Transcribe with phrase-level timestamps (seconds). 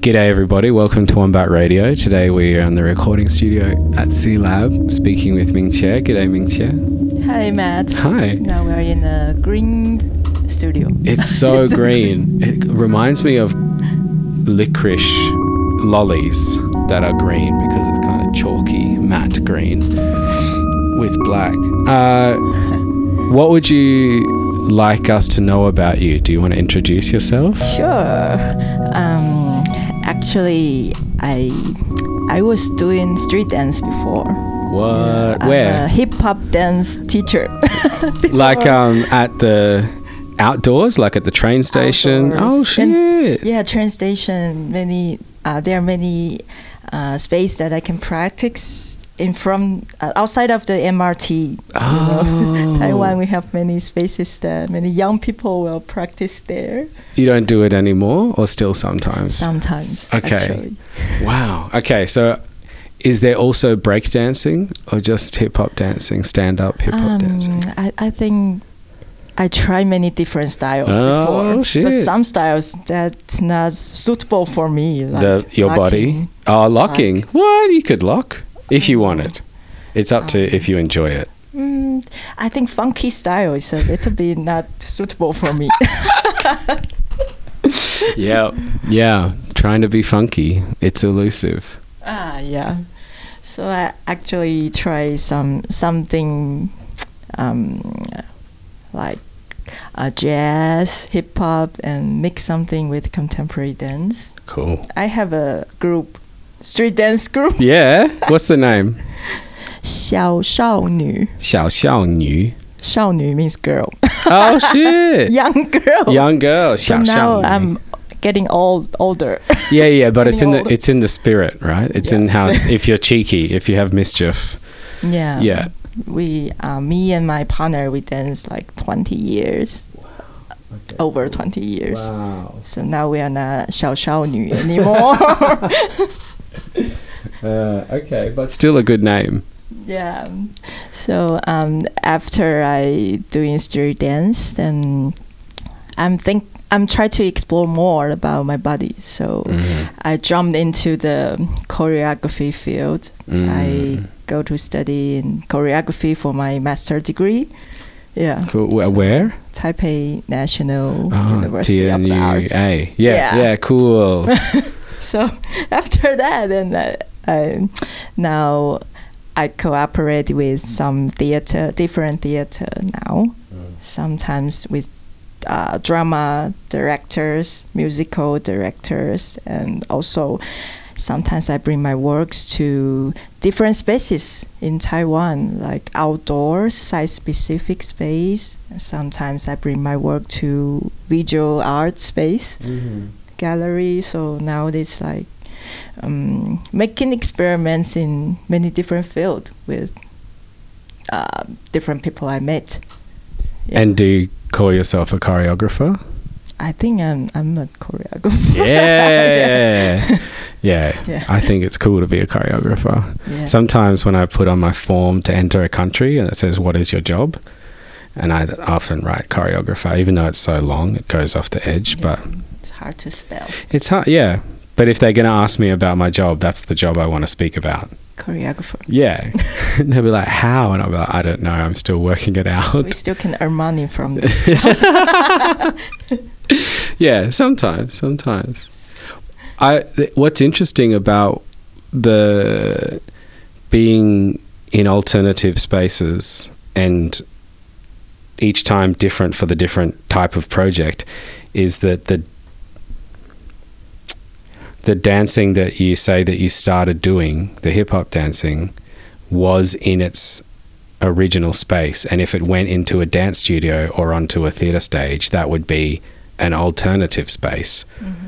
[0.00, 0.70] G'day, everybody.
[0.70, 1.94] Welcome to Wombat Radio.
[1.94, 6.00] Today we are in the recording studio at C Lab speaking with Ming Chia.
[6.00, 6.70] G'day, Ming Chia.
[7.26, 7.92] Hi, Matt.
[7.92, 8.32] Hi.
[8.36, 10.00] Now we're in a green
[10.48, 10.88] studio.
[11.04, 12.42] It's so green.
[12.42, 13.52] It reminds me of
[14.48, 15.04] licorice
[15.84, 16.56] lollies
[16.88, 19.80] that are green because it's kind of chalky, matte green
[20.98, 21.52] with black.
[21.86, 22.36] Uh,
[23.34, 24.26] what would you
[24.70, 26.20] like us to know about you?
[26.20, 27.58] Do you want to introduce yourself?
[27.76, 28.38] Sure.
[28.94, 29.49] Um,
[30.10, 31.50] actually, I
[32.28, 34.26] I was doing street dance before.
[34.72, 35.42] What?
[35.42, 35.84] I'm Where?
[35.84, 37.48] a hip hop dance teacher.
[38.32, 39.88] like um at the
[40.38, 42.32] outdoors, like at the train station.
[42.34, 42.88] Oh shit!
[42.88, 44.70] And- yeah, train station.
[44.72, 46.40] Many uh, there are many
[46.92, 48.89] uh, space that I can practice
[49.20, 51.30] in from uh, outside of the MRT.
[51.30, 52.22] You Oh.
[52.24, 56.86] know, Taiwan we have many spaces that many young people will practice there.
[57.16, 59.34] you don't do it anymore, or still sometimes?
[59.36, 60.08] Sometimes.
[60.14, 60.36] Okay.
[60.36, 60.76] Actually.
[61.22, 61.70] Wow.
[61.74, 62.40] Okay, so
[63.04, 67.62] is there also breakdancing or just hip hop dancing, stand up hip hop Um, dancing?
[67.76, 68.62] I, I think
[69.38, 71.84] I try many different styles Oh, before, shit.
[71.84, 75.04] but some styles that's not suitable for me.
[75.06, 76.06] Like the your body?
[76.06, 76.28] locking.
[76.46, 77.22] Oh, locking.
[77.32, 77.70] what?
[77.72, 79.42] You could lock if you want it.
[79.94, 81.28] It's up to if you enjoy it.
[81.54, 82.06] Mm,
[82.38, 85.68] I think funky style is a little bit not suitable for me.
[88.16, 88.50] Yeah.
[88.88, 89.32] Yeah.
[89.54, 90.62] Trying to be funky.
[90.80, 91.78] It's elusive.
[92.04, 92.78] ah, yeah.
[93.42, 96.70] So I actually try some something
[97.36, 97.82] um,
[98.92, 99.18] like
[99.96, 104.34] uh, jazz, hip hop, and mix something with contemporary dance.
[104.46, 104.86] Cool.
[104.96, 106.18] I have a group,
[106.61, 107.59] street dance group.
[107.59, 108.09] Yeah.
[108.29, 108.95] What's the name?
[109.83, 113.91] 小少女,小少女.少女 means girl.
[114.27, 115.29] Oh shit.
[115.29, 116.11] Young girls.
[116.13, 116.75] Young girl.
[116.77, 117.41] So 小少女.
[117.41, 117.77] now I'm
[118.21, 119.39] getting old, older.
[119.71, 120.71] Yeah, yeah, but it's in getting the old.
[120.71, 121.91] it's in the spirit, right?
[121.93, 122.33] It's in Yeah.
[122.33, 124.57] how if you're cheeky, if you have mischief.
[125.03, 125.39] yeah.
[125.41, 125.67] Yeah.
[126.07, 129.85] We, uh, me and my partner, we dance like 20 years.
[130.99, 131.97] Over 20 years.
[131.99, 132.55] Wow.
[132.63, 135.15] So now we are not 小少女 anymore.
[137.42, 139.42] Uh, okay, but still a good name.
[139.86, 140.28] yeah.
[140.92, 145.14] So um, after I doing street dance, then
[145.96, 148.94] I'm think I'm trying to explore more about my body.
[149.00, 149.94] So Mm-hmm.
[150.02, 151.36] I jumped into the
[151.68, 153.10] choreography field.
[153.28, 153.48] Mm.
[153.48, 157.48] I go to study in choreography for my master degree.
[158.14, 158.68] Yeah, Cool.
[158.68, 159.34] Wh- Where?
[159.54, 162.52] Taipei National Oh, University of the Arts.
[162.52, 162.92] TNUA.
[162.96, 163.36] Yeah, Yeah.
[163.36, 164.26] yeah, cool.
[165.00, 165.30] So
[165.70, 166.96] after that, and I, uh,
[167.26, 167.68] I
[168.16, 168.80] now
[169.36, 173.34] I cooperate with some theater, different theater now.
[173.52, 173.80] Mm.
[173.80, 174.88] Sometimes with
[175.46, 180.40] uh, drama directors, musical directors, and also
[180.96, 188.58] sometimes I bring my works to different spaces in Taiwan, like outdoors, site-specific space.
[188.76, 193.06] Sometimes I bring my work to visual art space mm-hmm.
[193.40, 194.00] Gallery.
[194.02, 195.26] So now it's like
[196.02, 199.92] um, making experiments in many different fields with
[201.12, 202.78] uh, different people I met.
[203.66, 203.80] Yeah.
[203.80, 205.98] And do you call yourself a choreographer?
[206.60, 208.54] I think I'm I'm a choreographer.
[208.54, 210.18] Yeah.
[210.62, 210.92] yeah.
[211.08, 211.24] Yeah.
[211.28, 213.00] I think it's cool to be a choreographer.
[213.26, 213.46] yeah.
[213.46, 216.76] Sometimes when I put on my form to enter a country and it says, What
[216.76, 217.38] is your job?
[218.14, 221.96] And I often write choreographer, even though it's so long, it goes off the edge.
[221.96, 222.02] Yeah.
[222.02, 222.18] But
[222.70, 223.48] it's hard to spell.
[223.70, 224.40] it's hard, yeah.
[224.76, 227.22] But if they're going to ask me about my job, that's the job I want
[227.22, 227.90] to speak about.
[228.16, 228.80] Choreographer.
[228.86, 229.30] Yeah.
[229.82, 230.72] They'll be like, How?
[230.72, 231.50] And I'll be like, I don't know.
[231.50, 232.84] I'm still working it out.
[232.84, 234.46] We still can earn money from this.
[236.98, 238.94] yeah, sometimes, sometimes.
[239.58, 241.42] I th- what's interesting about
[241.92, 243.00] the
[243.70, 244.40] being
[244.72, 247.20] in alternative spaces and
[248.38, 251.04] each time different for the different type of project
[251.52, 252.22] is that the
[254.82, 258.72] the dancing that you say that you started doing, the hip hop dancing,
[259.30, 260.42] was in its
[261.02, 262.04] original space.
[262.06, 265.66] And if it went into a dance studio or onto a theatre stage, that would
[265.66, 266.00] be
[266.38, 267.84] an alternative space.
[268.00, 268.26] Mm-hmm.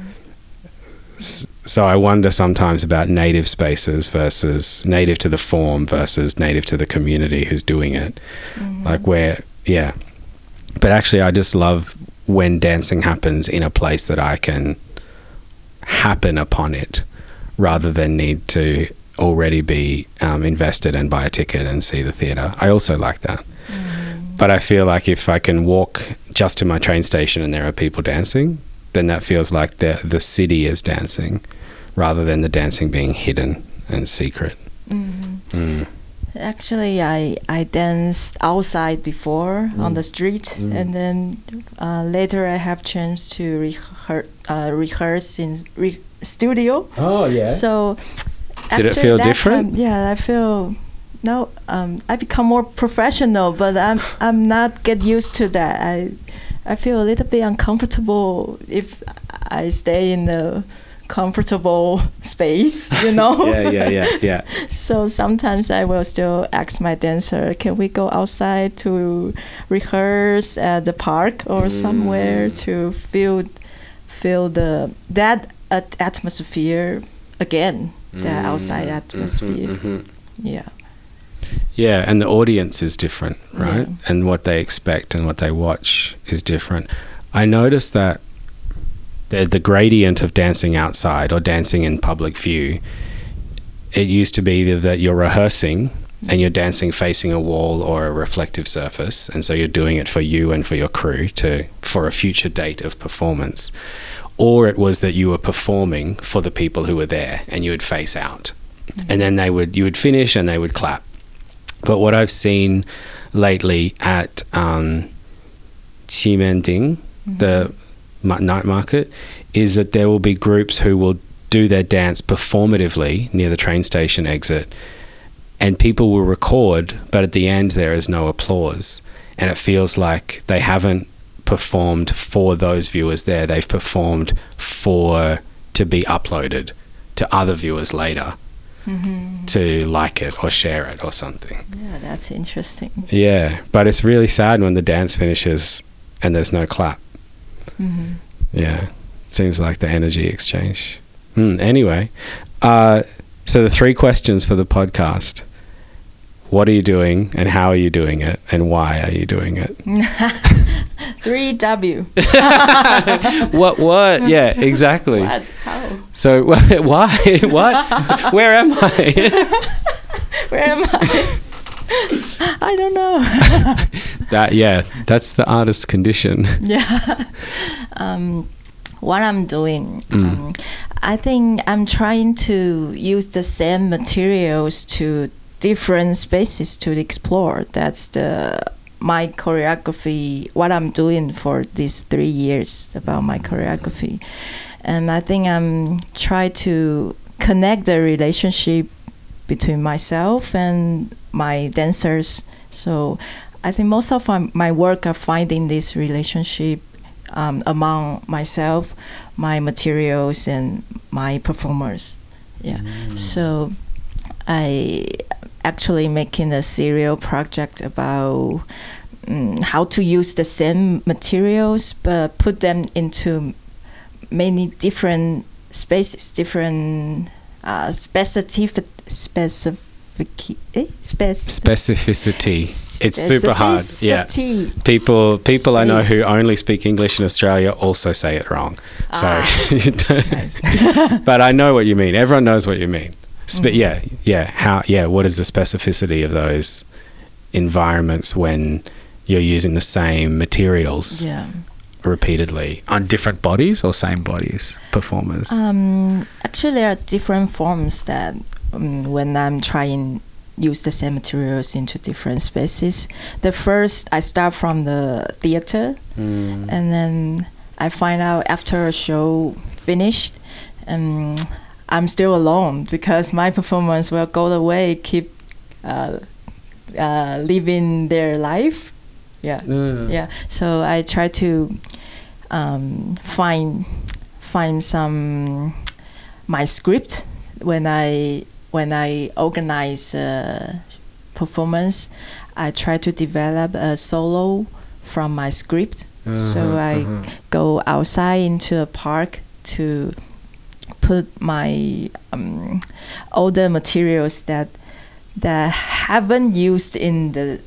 [1.19, 6.67] S- So I wonder sometimes about native spaces versus native to the form versus native
[6.67, 8.21] to the community who's doing it.
[8.55, 8.85] Mm-hmm.
[8.85, 9.93] Like where, yeah.
[10.81, 11.97] But actually, I just love
[12.27, 14.77] when dancing happens in a place that I can
[15.85, 17.05] happen upon it
[17.59, 18.87] rather than need to
[19.19, 22.55] already be um, invested and buy a ticket and see the theatre.
[22.61, 23.45] I also like that.
[24.37, 26.03] But I feel like if I can walk
[26.35, 28.59] just to my train station and there are people dancing,
[28.95, 31.41] then that feels like the the city is dancing.
[31.95, 34.57] rather than the dancing being hidden and secret.
[34.91, 35.41] Mhm.
[35.51, 35.87] Mm.
[36.39, 39.95] Actually, I I danced outside before on Mm.
[39.95, 40.75] the street, Mm.
[40.81, 41.37] and then
[41.79, 46.87] uh, later I have chance to rehearse uh, rehearse in re- studio.
[46.97, 47.45] Oh yeah.
[47.45, 47.97] So,
[48.77, 49.75] Did it feel different?
[49.75, 50.75] time- yeah, I feel.
[51.25, 55.81] No, um, I become more professional, but I'm I'm not get used to that.
[55.81, 56.11] I
[56.73, 59.03] I feel a little bit uncomfortable if
[59.51, 60.63] I stay in a
[61.17, 63.35] comfortable space, you know.
[63.47, 64.41] yeah, yeah, yeah, yeah.
[64.87, 69.33] So sometimes I will still ask my dancer, can we go outside to
[69.69, 72.57] rehearse at the park or somewhere Mm.
[72.65, 73.43] to feel
[74.09, 77.03] feel the that at- atmosphere
[77.41, 79.69] again, the outside Mm, atmosphere.
[79.69, 80.05] mhm, mhm.
[80.43, 80.69] Yeah.
[81.75, 83.87] Yeah, and the audience is different, right?
[83.89, 84.09] Yeah.
[84.09, 86.87] And what they expect and what they watch is different.
[87.35, 88.21] I noticed that
[89.33, 92.81] the the gradient of dancing outside or dancing in public view,
[93.93, 95.91] it used to be that you're rehearsing
[96.29, 100.09] and you're dancing facing a wall or a reflective surface, and so you're doing it
[100.09, 103.73] for you and for your crew to for a future date of performance.
[104.37, 107.71] Or it was that you were performing for the people who were there and you
[107.71, 108.53] would face out.
[109.09, 111.03] And then they would you would finish and they would clap.
[111.83, 112.85] But what I've seen
[113.33, 115.09] lately at um,
[116.09, 117.82] Ximending, the ma-
[118.23, 119.11] night market,
[119.55, 121.19] is that there will be groups who will
[121.51, 124.73] do their dance performatively near the train station exit,
[125.61, 129.03] and people will record, but at the end there is no applause,
[129.39, 131.09] and it feels like they haven't
[131.45, 133.47] performed for those viewers there.
[133.47, 135.41] They've performed for
[135.75, 136.73] to be uploaded
[137.17, 138.35] to other viewers later
[138.85, 141.65] hmm to like it or share it or something.
[141.77, 142.91] Yeah, that's interesting.
[143.11, 145.83] Yeah, but it's really sad when the dance finishes
[146.23, 147.01] and there's no clap.
[147.77, 148.13] Hmm
[148.53, 148.89] Yeah,
[149.29, 150.99] seems like the energy exchange.
[151.35, 152.11] Hmm, anyway,
[152.61, 153.03] uh,
[153.47, 155.43] so the three questions for the podcast:
[156.51, 159.57] What are you doing, and how are you doing it, and why are you doing
[159.57, 159.77] it?
[161.23, 162.03] Three W.
[163.53, 163.79] what?
[163.79, 164.29] What?
[164.29, 165.21] Yeah, exactly.
[165.21, 165.43] What?
[165.65, 165.99] How?
[166.13, 167.39] So why?
[167.45, 168.33] What?
[168.33, 169.59] Where am I?
[170.49, 171.39] Where am I?
[172.63, 173.19] I don't know.
[174.31, 176.47] that yeah, that's the artist's condition.
[176.61, 177.25] yeah.
[177.97, 178.49] Um,
[179.01, 180.25] what I'm doing, Mm.
[180.25, 180.53] um,
[181.03, 185.29] I think I'm trying to use the same materials to
[185.61, 187.65] different spaces to explore.
[187.73, 188.59] That's the
[189.01, 190.49] my choreography.
[190.55, 194.21] What I'm doing for these three years about my choreography,
[194.85, 198.87] and I think I'm trying to connect the relationship
[199.47, 202.43] between myself and my dancers.
[202.71, 203.19] So
[203.65, 206.81] I think most of my, work are finding this relationship
[207.31, 208.95] um, among myself,
[209.37, 212.19] my materials, and my performers.
[212.61, 212.81] Yeah.
[213.17, 213.73] So
[214.47, 215.07] I
[215.65, 218.63] actually making a serial project about
[219.27, 223.55] mm, how to use the same materials but put them into
[224.31, 227.29] many different spaces, different
[227.65, 229.79] uh, specific specific
[230.75, 230.87] eh?
[231.03, 232.63] Spec- Specificity.
[233.05, 233.81] It's super hard.
[234.01, 234.25] Yeah.
[234.27, 234.85] specificity.
[234.85, 238.79] People people I know who only speak English in Australia also say it wrong.
[239.13, 239.69] So Ah.
[239.71, 241.19] don't- Nice.
[241.25, 242.15] but I know what you mean.
[242.15, 243.13] Everyone knows what you mean.
[243.47, 243.75] Spe- Mhm.
[243.75, 246.85] yeah, yeah, how yeah, what is the specificity of those
[247.53, 248.83] environments when
[249.27, 251.47] you're using the same materials yeah.
[252.05, 255.51] repeatedly on different bodies or same bodies performers?
[255.53, 258.35] Um, actually, there are different forms that
[258.73, 260.21] um, when I'm trying
[260.59, 263.09] use the same materials into different spaces.
[263.41, 266.69] The first, I start from the theater, Mm.
[266.69, 267.47] and then
[267.79, 270.35] I find out after a show finished,
[270.87, 271.37] um,
[271.89, 275.31] I'm still alone because my performance will go away, keep
[275.85, 276.19] uh,
[276.99, 278.93] uh, living their life.
[279.43, 280.09] Yeah Mm.
[280.13, 281.75] yeah so i try to
[282.53, 283.85] um, find
[284.39, 285.75] find some
[286.47, 287.27] my script
[287.61, 290.83] when i when i organize a
[291.35, 292.11] performance
[292.57, 294.67] i try to develop a solo
[295.03, 297.31] from my script so Uh-huh, i uh-huh.
[297.51, 300.13] go outside into a park to
[301.01, 302.81] put my um,
[303.53, 304.69] the materials that
[305.37, 307.61] that haven't used in the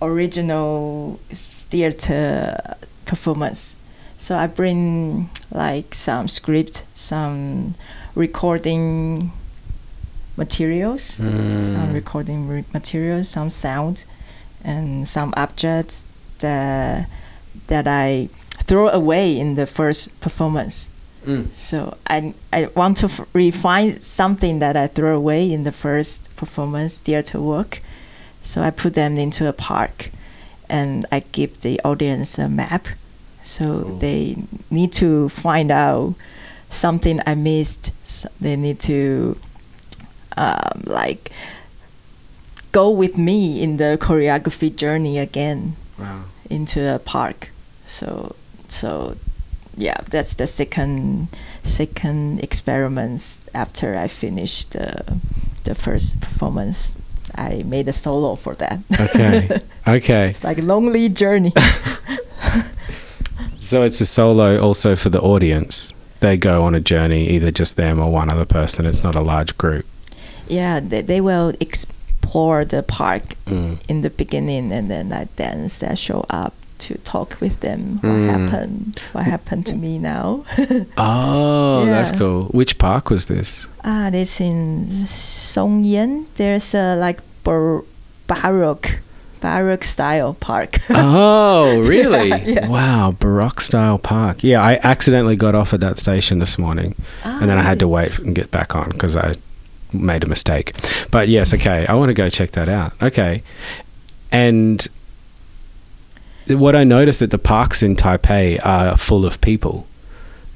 [0.00, 3.76] original theater performance.
[4.16, 7.74] So I bring like some script, some
[8.14, 9.32] recording
[10.38, 11.94] materials, some Mm.
[11.94, 14.04] recording re- materials, some sound,
[14.64, 16.04] and some objects
[16.38, 17.06] that
[17.66, 18.28] that I
[18.68, 20.88] throw away in the first performance.
[21.54, 26.28] So I I want to f- refine something that I throw away in the first
[26.36, 27.82] performance theater work.
[28.42, 30.10] So I put them into a park,
[30.70, 32.86] and I give the audience a map,
[33.42, 33.98] so Cool.
[33.98, 34.36] they
[34.70, 36.14] need to find out
[36.70, 37.90] something I missed.
[38.04, 39.36] S they need to
[40.38, 41.30] um, like
[42.72, 46.24] go with me in the choreography journey again Wow.
[46.48, 47.50] into a park.
[47.86, 48.34] So
[48.68, 49.16] so
[49.76, 51.28] yeah, that's the second
[51.64, 55.18] second experiments after I finished the
[55.64, 56.92] the first performance.
[57.34, 58.78] I made a solo for that.
[59.00, 59.60] Okay.
[59.88, 60.28] Okay.
[60.28, 61.52] it's like a lonely journey.
[63.60, 65.92] So it's a solo also for the audience.
[66.20, 68.86] They go on a journey, either just them or one other person.
[68.86, 69.84] It's not a large group.
[70.50, 73.78] Yeah, they, they will explore the park Mm.
[73.88, 78.12] in the beginning and then I dance I show up to talk with them what
[78.12, 78.28] Mm.
[78.30, 80.44] happened what happened to me now.
[80.98, 82.18] Oh, that's Yeah.
[82.18, 82.44] cool.
[82.52, 83.66] Which park was this?
[83.84, 86.24] Ah, it's in Songyan.
[86.36, 87.84] There's a like bar-
[88.26, 89.00] baroque,
[89.40, 90.78] baroque style park.
[90.90, 92.28] Oh, really?
[92.54, 92.68] yeah.
[92.68, 94.42] Wow, Baroque style park.
[94.44, 97.88] Yeah, I accidentally got off at that station this morning, and then I had to
[97.88, 99.34] wait and get back on because I
[99.92, 100.72] made a mistake.
[101.10, 102.92] But yes, okay, I want to go check that out.
[103.02, 103.42] Okay,
[104.32, 104.86] and
[106.48, 109.86] what I noticed that the parks in Taipei are full of people.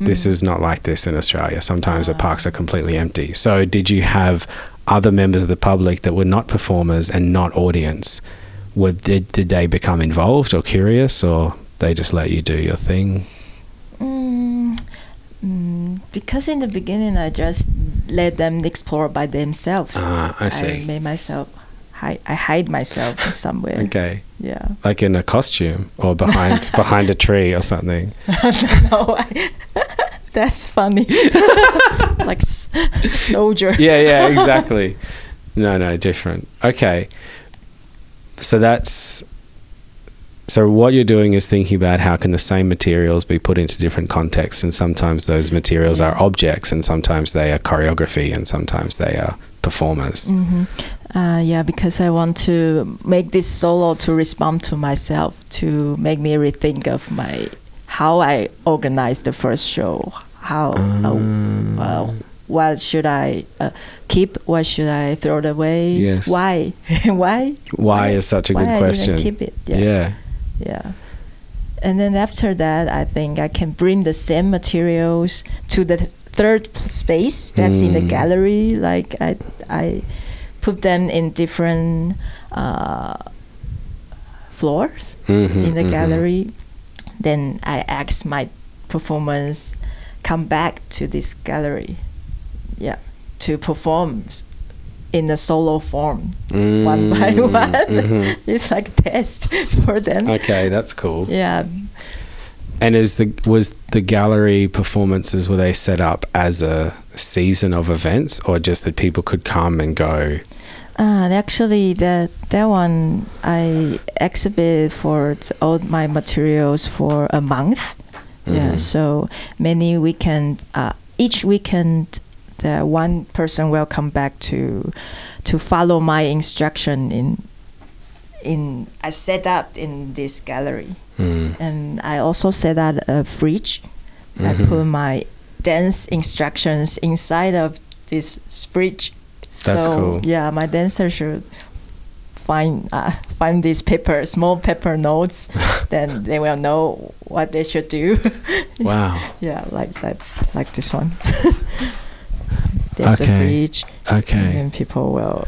[0.01, 0.27] This Mm.
[0.27, 1.61] is not like this in Australia.
[1.61, 2.19] Sometimes the Ah.
[2.19, 3.33] parks are completely empty.
[3.33, 4.47] So, did you have
[4.89, 8.21] other members of the public that were not performers and not audience?
[8.75, 12.77] Would did, did they become involved or curious, or they just let you do your
[12.77, 13.27] thing?
[15.44, 17.68] Mm, because in the beginning I just
[18.08, 19.94] let them explore by themselves.
[19.96, 20.82] Ah, I see.
[20.82, 21.49] I made myself.
[21.92, 23.80] Hide, I hide myself somewhere.
[23.87, 24.68] Okay, Yeah.
[24.84, 28.12] like in a costume or behind behind a tree or something.
[28.90, 29.50] no, I,
[30.32, 31.06] that's funny.
[32.25, 32.68] like s-
[33.11, 33.75] soldier.
[33.78, 34.96] Yeah, yeah, exactly.
[35.56, 36.49] no, no, different.
[36.64, 37.08] Okay.
[38.38, 39.22] So that's
[40.52, 43.76] so what you're doing is thinking about how can the same materials be put into
[43.85, 48.92] different contexts and sometimes those materials are objects and sometimes they are choreography and sometimes
[49.02, 50.28] they are performers.
[50.30, 50.64] hmm
[51.14, 52.56] Uh, yeah, because I want to
[53.04, 55.66] make this solo to respond to myself, to
[56.09, 57.49] make me rethink of my
[57.99, 59.94] how I organized the first show,
[60.50, 60.66] how
[61.04, 61.78] uh, Mm.
[61.78, 62.04] uh,
[62.49, 63.71] what should I uh,
[64.09, 66.26] keep, what should I throw it away, Yes.
[66.26, 66.73] why,
[67.23, 69.16] why, Why is such a why good I question?
[69.25, 69.76] keep it, yeah.
[69.88, 70.04] yeah,
[70.66, 70.92] yeah.
[71.83, 76.75] And then after that, I think I can bring the same materials to the third
[76.76, 78.09] space that's in the Mm.
[78.09, 78.76] gallery.
[78.76, 79.37] Like I,
[79.69, 80.02] I
[80.61, 82.14] put them in different
[82.52, 83.14] uh,
[84.50, 85.90] floors Mhm, in the mhm.
[85.90, 86.50] gallery.
[87.21, 88.49] Then I ask my
[88.88, 89.76] performance
[90.23, 91.97] come back to this gallery,
[92.78, 92.99] yeah,
[93.40, 94.25] to perform
[95.12, 97.73] in a solo form, one by Mm, one.
[97.73, 98.37] mhm.
[98.47, 99.52] it's like test
[99.85, 100.28] for them.
[100.31, 101.26] Okay, that's cool.
[101.28, 101.64] Yeah,
[102.81, 107.90] And is the was the gallery performances were they set up as a season of
[107.90, 110.38] events or just that people could come and go?
[110.99, 117.95] Uh, actually, that that one I exhibited for all my materials for a month.
[118.47, 118.78] Yeah, Mhm.
[118.81, 119.28] so
[119.59, 120.64] many weekend.
[120.75, 122.19] Uh, each weekend,
[122.62, 124.92] the one person will come back to
[125.45, 127.42] to follow my instruction in
[128.42, 131.54] in I set up in this gallery, Mm.
[131.61, 133.83] and I also set out a fridge.
[134.40, 134.69] I Mhm.
[134.69, 135.25] put my
[135.62, 137.78] dance instructions inside of
[138.09, 138.38] this
[138.71, 139.12] fridge.
[139.64, 140.21] That's so, cool.
[140.25, 141.42] Yeah, my dancer should
[142.35, 145.49] find uh, find these paper, small paper notes.
[145.90, 148.19] then they will know what they should do.
[148.81, 149.21] Wow.
[149.40, 150.16] yeah, like that,
[150.54, 151.12] like this one.
[152.96, 153.32] There's Okay.
[153.34, 154.52] a fridge, and Okay.
[154.52, 155.46] then people will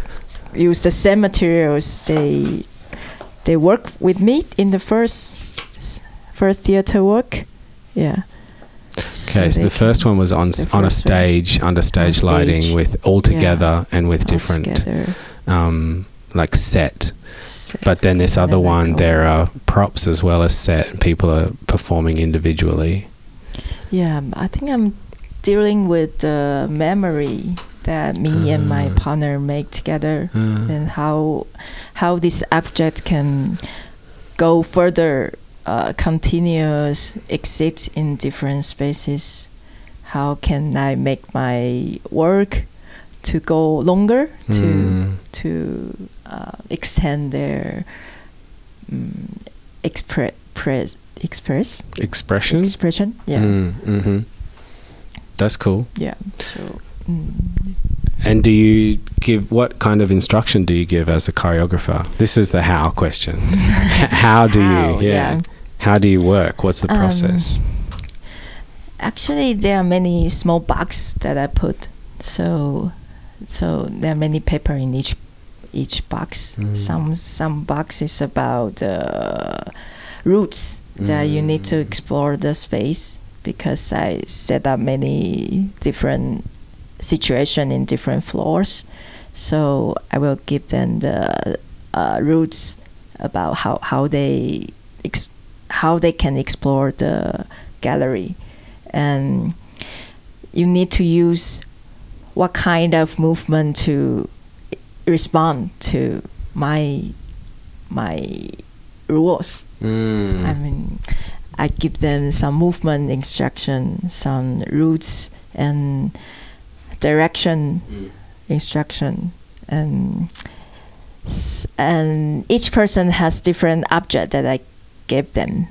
[0.54, 2.02] use the same materials.
[2.06, 2.64] They
[3.44, 5.34] they work with me in the first
[6.32, 7.44] first theater work.
[7.94, 8.22] Yeah.
[9.28, 11.12] Okay, so they the first one was on s- on a first one.
[11.12, 12.30] stage under stage stage.
[12.30, 14.84] lighting with all together and with all different
[15.46, 17.12] um like set.
[17.40, 20.88] So- But then this and other then one there are props as well as set
[20.90, 23.06] and people are performing individually.
[23.90, 24.94] Yeah, I think I'm
[25.44, 28.94] dealing with the memory that me and my Ah.
[29.04, 31.46] partner make together, Uh, and how
[32.00, 33.58] how this object can
[34.36, 35.32] go further,
[35.66, 39.48] uh, continuous exist in different spaces.
[40.16, 42.64] How can I make my work
[43.30, 45.12] to go longer to mm,
[45.44, 45.48] to
[46.26, 47.84] uh, extend their
[48.92, 49.38] um,
[49.82, 50.32] express
[51.20, 52.60] express expression?
[52.60, 53.08] expression?
[53.26, 53.44] Yeah.
[53.44, 54.24] Mm, mhm.
[55.44, 55.86] That's cool.
[55.98, 56.14] Yeah.
[56.38, 56.60] So.
[57.08, 57.74] Mm,
[58.24, 62.00] And do you give what kind of instruction do you give as a choreographer?
[62.16, 63.36] This is the how question.
[64.24, 65.08] How do How, you?
[65.08, 65.12] Yeah.
[65.34, 65.40] yeah.
[65.78, 66.64] How do you work?
[66.64, 67.60] What's the Um, process?
[69.00, 71.88] Actually, there are many small boxes that I put.
[72.20, 72.92] So,
[73.46, 75.14] so there are many paper in each
[75.72, 76.56] each box.
[76.58, 76.76] Mm.
[76.76, 79.58] Some some box is about uh,
[80.24, 81.86] routes that you need to Mm.
[81.86, 86.44] explore the space because I set up many different
[86.98, 88.84] situation in different floors.
[89.34, 91.58] So I will give them the
[91.92, 92.76] uh, routes
[93.20, 94.68] about how how they
[95.04, 95.30] ex-
[95.70, 97.46] how they can explore the
[97.80, 98.34] gallery,
[98.90, 99.54] and
[100.52, 101.60] you need to use
[102.34, 104.28] what kind of movement to
[105.06, 106.22] respond to
[106.54, 107.12] my
[107.90, 108.48] my
[109.08, 109.64] rules.
[109.82, 110.44] Mm.
[110.44, 110.98] I mean,
[111.58, 116.16] I give them some movement instruction, some routes and
[117.00, 118.10] direction Mm.
[118.48, 119.32] instruction,
[119.68, 120.28] and
[121.78, 124.60] and each person has different object that I
[125.06, 125.68] gave them,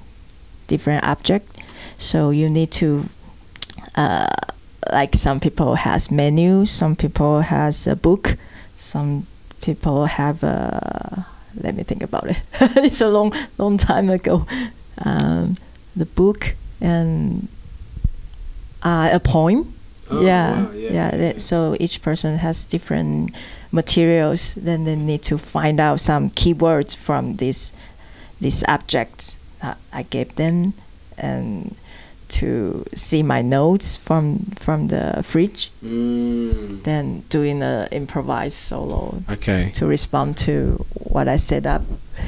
[0.67, 1.61] different object.
[1.97, 3.05] So you need to,
[3.95, 4.27] uh,
[4.91, 8.37] like some people has menu, some people has a book,
[8.77, 9.27] some
[9.61, 11.25] people have a.
[11.61, 12.37] Let me think about it.
[12.77, 14.47] it's a long, long time ago.
[14.97, 15.55] Um,
[15.95, 17.47] the book and
[18.83, 19.73] uh, a poem.
[20.09, 21.15] Oh, yeah, wow, yeah, yeah.
[21.15, 21.38] yeah.
[21.38, 23.33] So each person has different
[23.71, 24.53] materials.
[24.55, 27.73] Then they need to find out some keywords from this
[28.41, 30.73] this object uh, I gave them,
[31.17, 31.75] and
[32.29, 35.71] to see my notes from from the fridge.
[35.83, 36.83] Mm.
[36.83, 39.71] Then doing a improvised solo Okay.
[39.73, 41.83] to respond to what I set up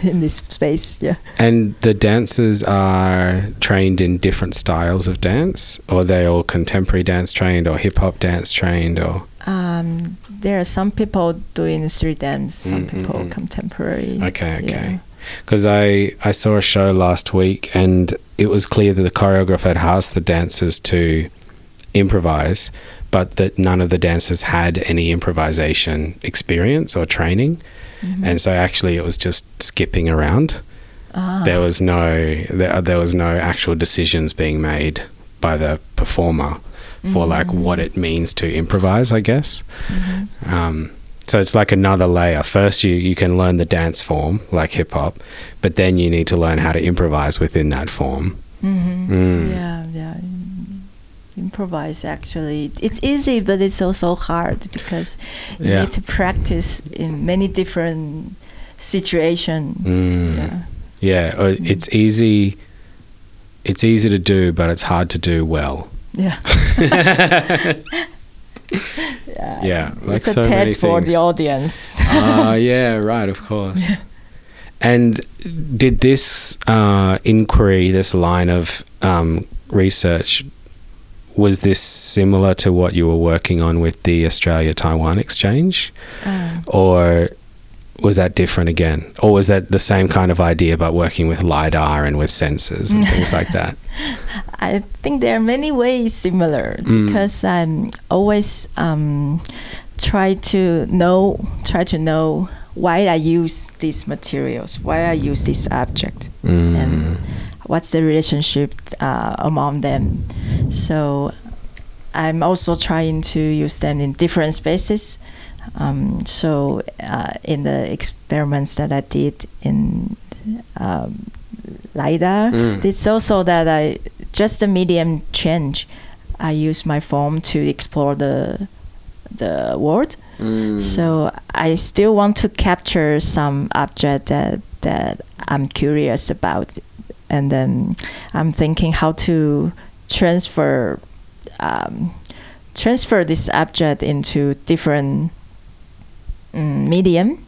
[0.12, 1.02] in this space.
[1.02, 1.16] Yeah.
[1.38, 7.04] And the dancers are trained in different styles of dance, or are they all contemporary
[7.04, 12.20] dance trained, or hip hop dance trained, or Um, there are some people doing street
[12.20, 13.32] dance, some Mm, mm, people mm.
[13.32, 14.20] contemporary.
[14.24, 14.90] Okay, okay.
[14.92, 14.98] Yeah.
[15.46, 19.68] because I I saw a show last week and it was clear that the choreographer
[19.74, 21.30] had asked the dancers to
[21.94, 22.72] improvise,
[23.16, 25.98] but that none of the dancers had any improvisation
[26.32, 27.54] experience or training,
[28.02, 28.22] Mhm.
[28.28, 30.50] and so actually it was just skipping around.
[31.14, 31.44] Ah.
[31.46, 32.04] There was no
[32.60, 34.98] there, there was no actual decisions being made
[35.40, 36.54] by the performer
[37.14, 37.60] for like Mhm.
[37.66, 39.64] what it means to improvise, I guess.
[39.98, 40.52] Mhm.
[40.54, 40.76] Um,
[41.30, 42.44] so it's like another layer.
[42.44, 45.14] First, you, you can learn the dance form, like hip hop,
[45.62, 48.26] but then you need to learn how to improvise within that form.
[48.62, 49.08] Mhm.
[49.10, 49.50] Mm.
[49.52, 50.14] Yeah, yeah.
[51.38, 52.72] Improvise actually.
[52.82, 55.18] It's easy, but it's also hard because
[55.60, 55.82] you Yeah.
[55.82, 58.36] need to practice in many different
[58.78, 59.78] situations.
[59.84, 60.38] Mm.
[60.38, 60.58] Yeah.
[61.02, 61.70] Yeah, uh, Mm.
[61.70, 62.56] it's easy.
[63.64, 65.88] It's easy to do, but it's hard to do well.
[66.14, 66.38] Yeah.
[69.36, 69.60] yeah.
[69.64, 71.96] Yeah, like it's a so test for the audience.
[72.00, 73.92] Ah, yeah, right, of course.
[74.82, 75.20] And
[75.78, 80.44] did this uh, inquiry, this line of um, research,
[81.38, 85.94] was this similar to what you were working on with the Australia Taiwan exchange?
[86.26, 87.30] Um, Or
[88.00, 89.06] was that different again?
[89.20, 92.94] Or was that the same kind of idea but working with LiDAR and with sensors
[92.94, 93.76] and things like that?
[94.60, 97.08] I think there are many ways similar Mm.
[97.08, 99.42] because I'm always um,
[99.98, 105.68] try to know try to know why I use these materials, why I use this
[105.72, 106.76] object, Mm.
[106.76, 107.18] and
[107.68, 110.24] what's the relationship uh, among them.
[110.70, 111.32] So
[112.14, 115.20] I'm also trying to use them in different spaces.
[115.76, 120.16] Um, so uh, in the experiments that I did in
[120.78, 121.32] um,
[121.96, 122.86] LiDAR, Mm.
[122.86, 123.98] it's also that I
[124.32, 125.88] just the medium change.
[126.40, 128.68] I use my form to explore the
[129.38, 130.16] the world.
[130.38, 130.80] Mm.
[130.80, 136.78] So I still want to capture some object that that I'm curious about,
[137.30, 137.96] and then
[138.34, 139.72] I'm thinking how to
[140.08, 141.00] transfer
[141.60, 142.14] um,
[142.74, 145.32] transfer this object into different
[146.54, 147.46] mm, medium.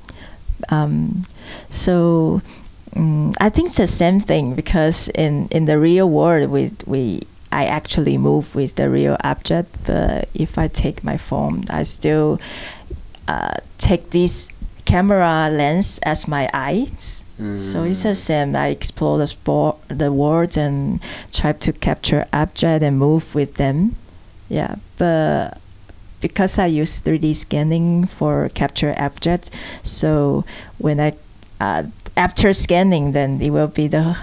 [0.69, 1.23] Um,
[1.69, 2.41] so
[2.95, 7.21] mm, I think it's the same thing because in in the real world we we
[7.51, 12.41] I actually move with the real object, but if I take my phone, I still
[13.27, 14.49] uh, take this
[14.85, 17.23] camera lens as my eyes.
[17.37, 18.55] So it's the same.
[18.55, 20.99] I explore the sport, the world, and
[21.31, 23.95] try to capture object and move with them.
[24.49, 25.59] Yeah, but
[26.19, 29.51] because I use 3D scanning for capture object,
[29.83, 30.45] so
[30.79, 31.13] when I
[31.59, 31.83] uh,
[32.15, 34.17] after scanning, then it will be the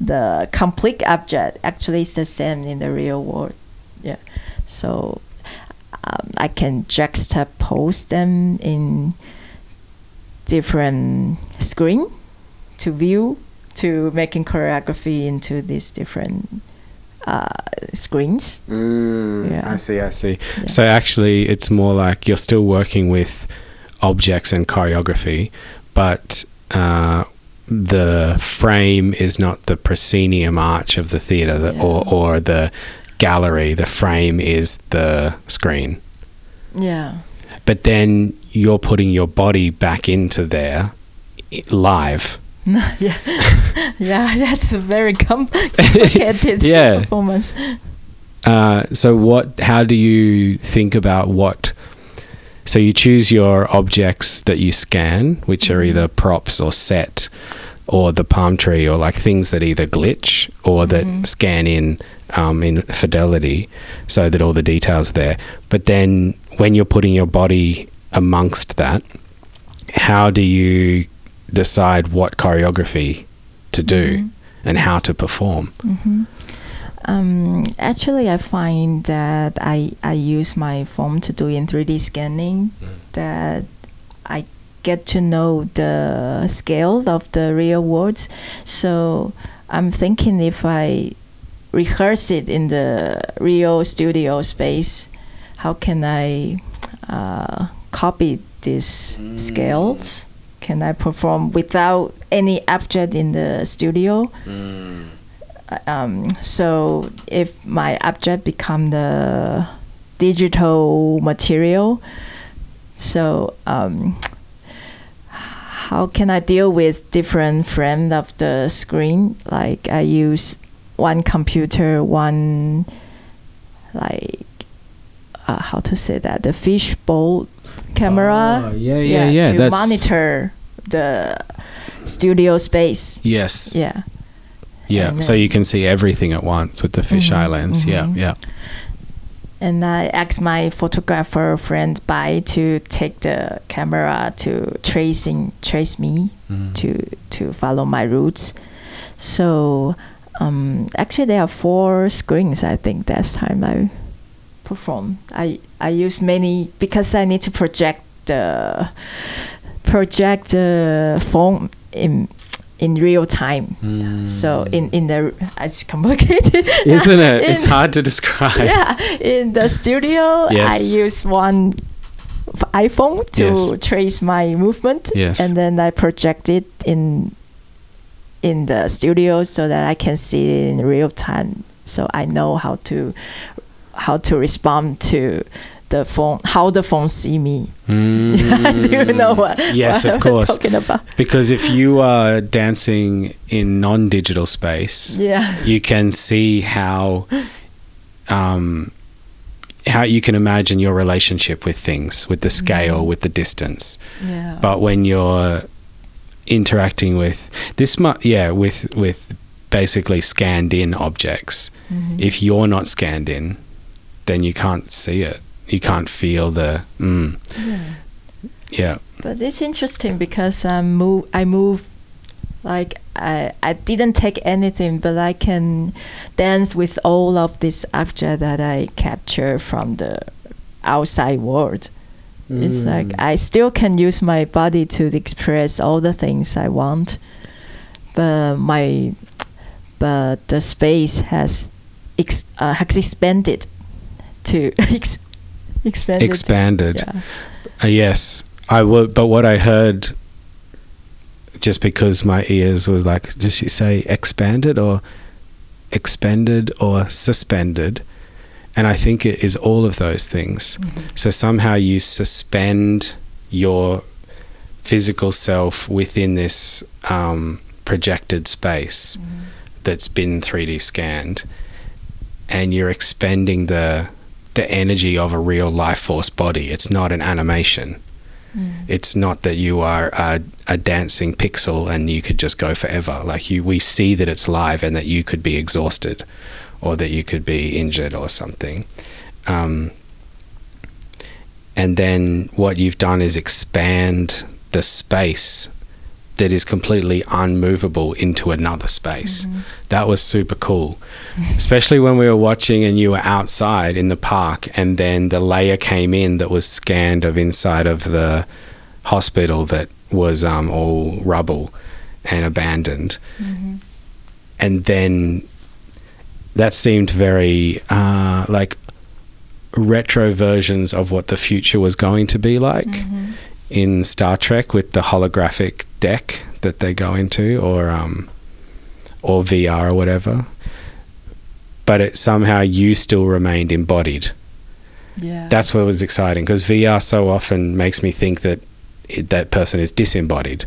[0.00, 1.58] the complete object.
[1.62, 3.54] Actually, it's the same in the real world.
[4.02, 4.16] Yeah.
[4.66, 5.20] So
[6.02, 9.14] um, I can juxtapose them in
[10.48, 12.10] different screen
[12.78, 13.36] to view
[13.76, 16.48] to making choreography into these different
[17.26, 17.46] uh,
[17.92, 18.60] screens.
[18.68, 19.72] Mm, Yeah.
[19.72, 20.38] I see, I see.
[20.56, 20.66] Yeah.
[20.66, 23.46] So actually, it's more like you're still working with
[24.02, 25.50] objects and choreography,
[25.94, 27.24] but uh,
[27.68, 32.70] the frame is not the proscenium arch of the theater the, or, or the
[33.18, 33.74] gallery.
[33.74, 36.00] The frame is the screen.
[36.74, 37.18] Yeah.
[37.66, 40.92] But then you're putting your body back into there
[41.70, 42.38] live.
[42.66, 42.92] yeah,
[43.98, 47.00] yeah, that's a very complicated Yeah.
[47.00, 47.54] performance.
[48.44, 49.58] Uh, so what?
[49.60, 51.72] How do you think about what?
[52.64, 57.28] So you choose your objects that you scan, which are either props or set,
[57.86, 61.26] or the palm tree, or like things that either glitch or that Mhm.
[61.26, 61.98] scan in
[62.36, 63.70] um, in fidelity,
[64.06, 65.36] so that all the details are there.
[65.70, 69.02] But then when you're putting your body amongst that,
[69.94, 71.06] how do you
[71.52, 73.24] decide what choreography
[73.72, 74.30] to do Mhm.
[74.64, 75.72] and how to perform?
[75.82, 76.22] hmm
[77.04, 82.70] Um, actually, I find that I, I use my phone to do in 3D scanning
[83.12, 83.64] that
[84.26, 84.44] I
[84.82, 88.28] get to know the scale of the real world.
[88.64, 89.32] So
[89.70, 91.12] I'm thinking if I
[91.72, 95.08] rehearse it in the real studio space,
[95.58, 96.58] how can I
[97.08, 100.24] uh, copy these scales?
[100.60, 104.30] Can I perform without any object in the studio?
[105.86, 109.66] um, so if my object become the
[110.18, 112.02] digital material
[112.96, 114.18] so um,
[115.28, 120.56] how can i deal with different frame of the screen like i use
[120.96, 122.84] one computer one
[123.94, 124.40] like
[125.46, 127.46] uh, how to say that the fishbowl
[127.94, 129.52] camera Oh, yeah, yeah, yeah.
[129.52, 130.52] to That's monitor
[130.88, 131.36] the
[132.06, 133.74] studio space yes.
[133.74, 134.02] yeah
[134.88, 137.84] Yeah, And so then- you can see everything at once with the fisheye Mhm, lens.
[137.84, 138.16] Yeah, mhm.
[138.16, 138.34] yeah.
[139.60, 146.30] and I asked my photographer friend Bai to take the camera to tracing trace me
[146.50, 146.72] Mm.
[146.80, 146.88] to
[147.36, 148.54] to follow my routes.
[149.18, 149.94] So
[150.40, 152.62] um, actually, there are four screens.
[152.62, 153.90] I think that's time I
[154.68, 155.18] perform.
[155.32, 158.88] I I use many because I need to project the
[159.82, 160.58] project uh,
[161.16, 162.28] the phone in
[162.78, 163.64] in real time.
[163.82, 164.26] Hmm.
[164.26, 167.42] So in in the it's complicated, Isn't it?
[167.50, 168.56] It's hard to describe.
[168.74, 170.92] yeah, in the studio, Yes.
[170.92, 171.72] I use one
[172.74, 173.78] iPhone to Yes.
[173.88, 175.40] trace my movement, Yes.
[175.40, 177.30] and then I project it in
[178.42, 181.64] in the studio so that I can see it in real time.
[181.84, 183.12] So I know how to
[183.98, 185.42] how to respond to
[185.90, 187.70] the phone, how the phone see me.
[187.86, 189.56] Do you know what?
[189.58, 189.74] Mm.
[189.74, 190.48] Yes, what of I'm course.
[190.48, 191.00] talking about?
[191.16, 195.62] Because if you are dancing in non-digital space, Yeah.
[195.64, 197.26] you can see how
[198.28, 198.92] um,
[199.86, 203.06] how you can imagine your relationship with things, with the scale, Mhm.
[203.06, 203.98] with the distance.
[204.26, 204.58] Yeah.
[204.60, 205.62] But when you're
[206.46, 209.34] interacting with this, mu- yeah, with with
[209.70, 212.20] basically scanned in objects, Mhm.
[212.20, 213.56] if you're not scanned in,
[214.28, 215.40] then you can't see it.
[215.66, 217.94] You can't feel the mm, yeah.
[218.70, 218.98] yeah.
[219.22, 221.24] But it's interesting because I move.
[221.34, 221.88] I move
[222.62, 225.92] like I I didn't take anything, but I can
[226.36, 230.20] dance with all of this object that I capture from the
[230.84, 231.90] outside world.
[232.50, 237.18] It's like I still can use my body to express all the things I want,
[238.14, 239.12] but my
[239.98, 241.68] but the space has
[242.18, 243.66] ex, uh, has expanded
[244.48, 245.18] to ex,
[245.84, 246.28] expanded.
[246.28, 246.96] expanded.
[246.96, 247.20] Yeah.
[247.84, 249.14] Uh, yes, I would.
[249.14, 250.08] But what I heard,
[251.60, 255.00] just because my ears was like, does she say expanded or
[255.92, 258.02] expended or suspended?
[258.76, 260.78] And I think it is all of those things.
[261.14, 263.16] So somehow you suspend
[263.50, 264.04] your
[264.82, 269.18] physical self within this um, projected space
[269.82, 271.44] that's been 3D scanned,
[272.48, 274.08] and you're expending the
[274.58, 276.70] the energy of a real life force body.
[276.70, 278.02] It's not an animation.
[278.56, 278.72] Mm.
[278.88, 283.22] It's not that you are a, a dancing pixel and you could just go forever.
[283.24, 286.24] Like you, we see that it's live and that you could be exhausted,
[286.80, 288.84] or that you could be injured or something.
[289.46, 289.92] Um,
[291.76, 295.68] and then what you've done is expand the space
[296.38, 299.46] that is completely unmovable into another space.
[299.90, 300.98] That was super cool.
[301.56, 305.40] Especially when we were watching and you were outside in the park and then the
[305.40, 308.46] layer came in that was scanned of inside of the
[309.04, 311.72] hospital that was um, all rubble
[312.24, 313.18] and abandoned.
[314.60, 315.46] And then
[316.56, 318.76] that seemed very uh, like
[319.76, 322.86] retro versions of what the future was going to be like
[323.70, 328.28] in Star Trek with the holographic deck that they go into, or um,
[329.22, 330.46] or VR or whatever.
[331.86, 334.32] But it somehow you still remained embodied.
[335.16, 335.48] Yeah.
[335.48, 338.60] That's what was exciting because VR so often makes me think that
[339.08, 340.64] it, that person is disembodied.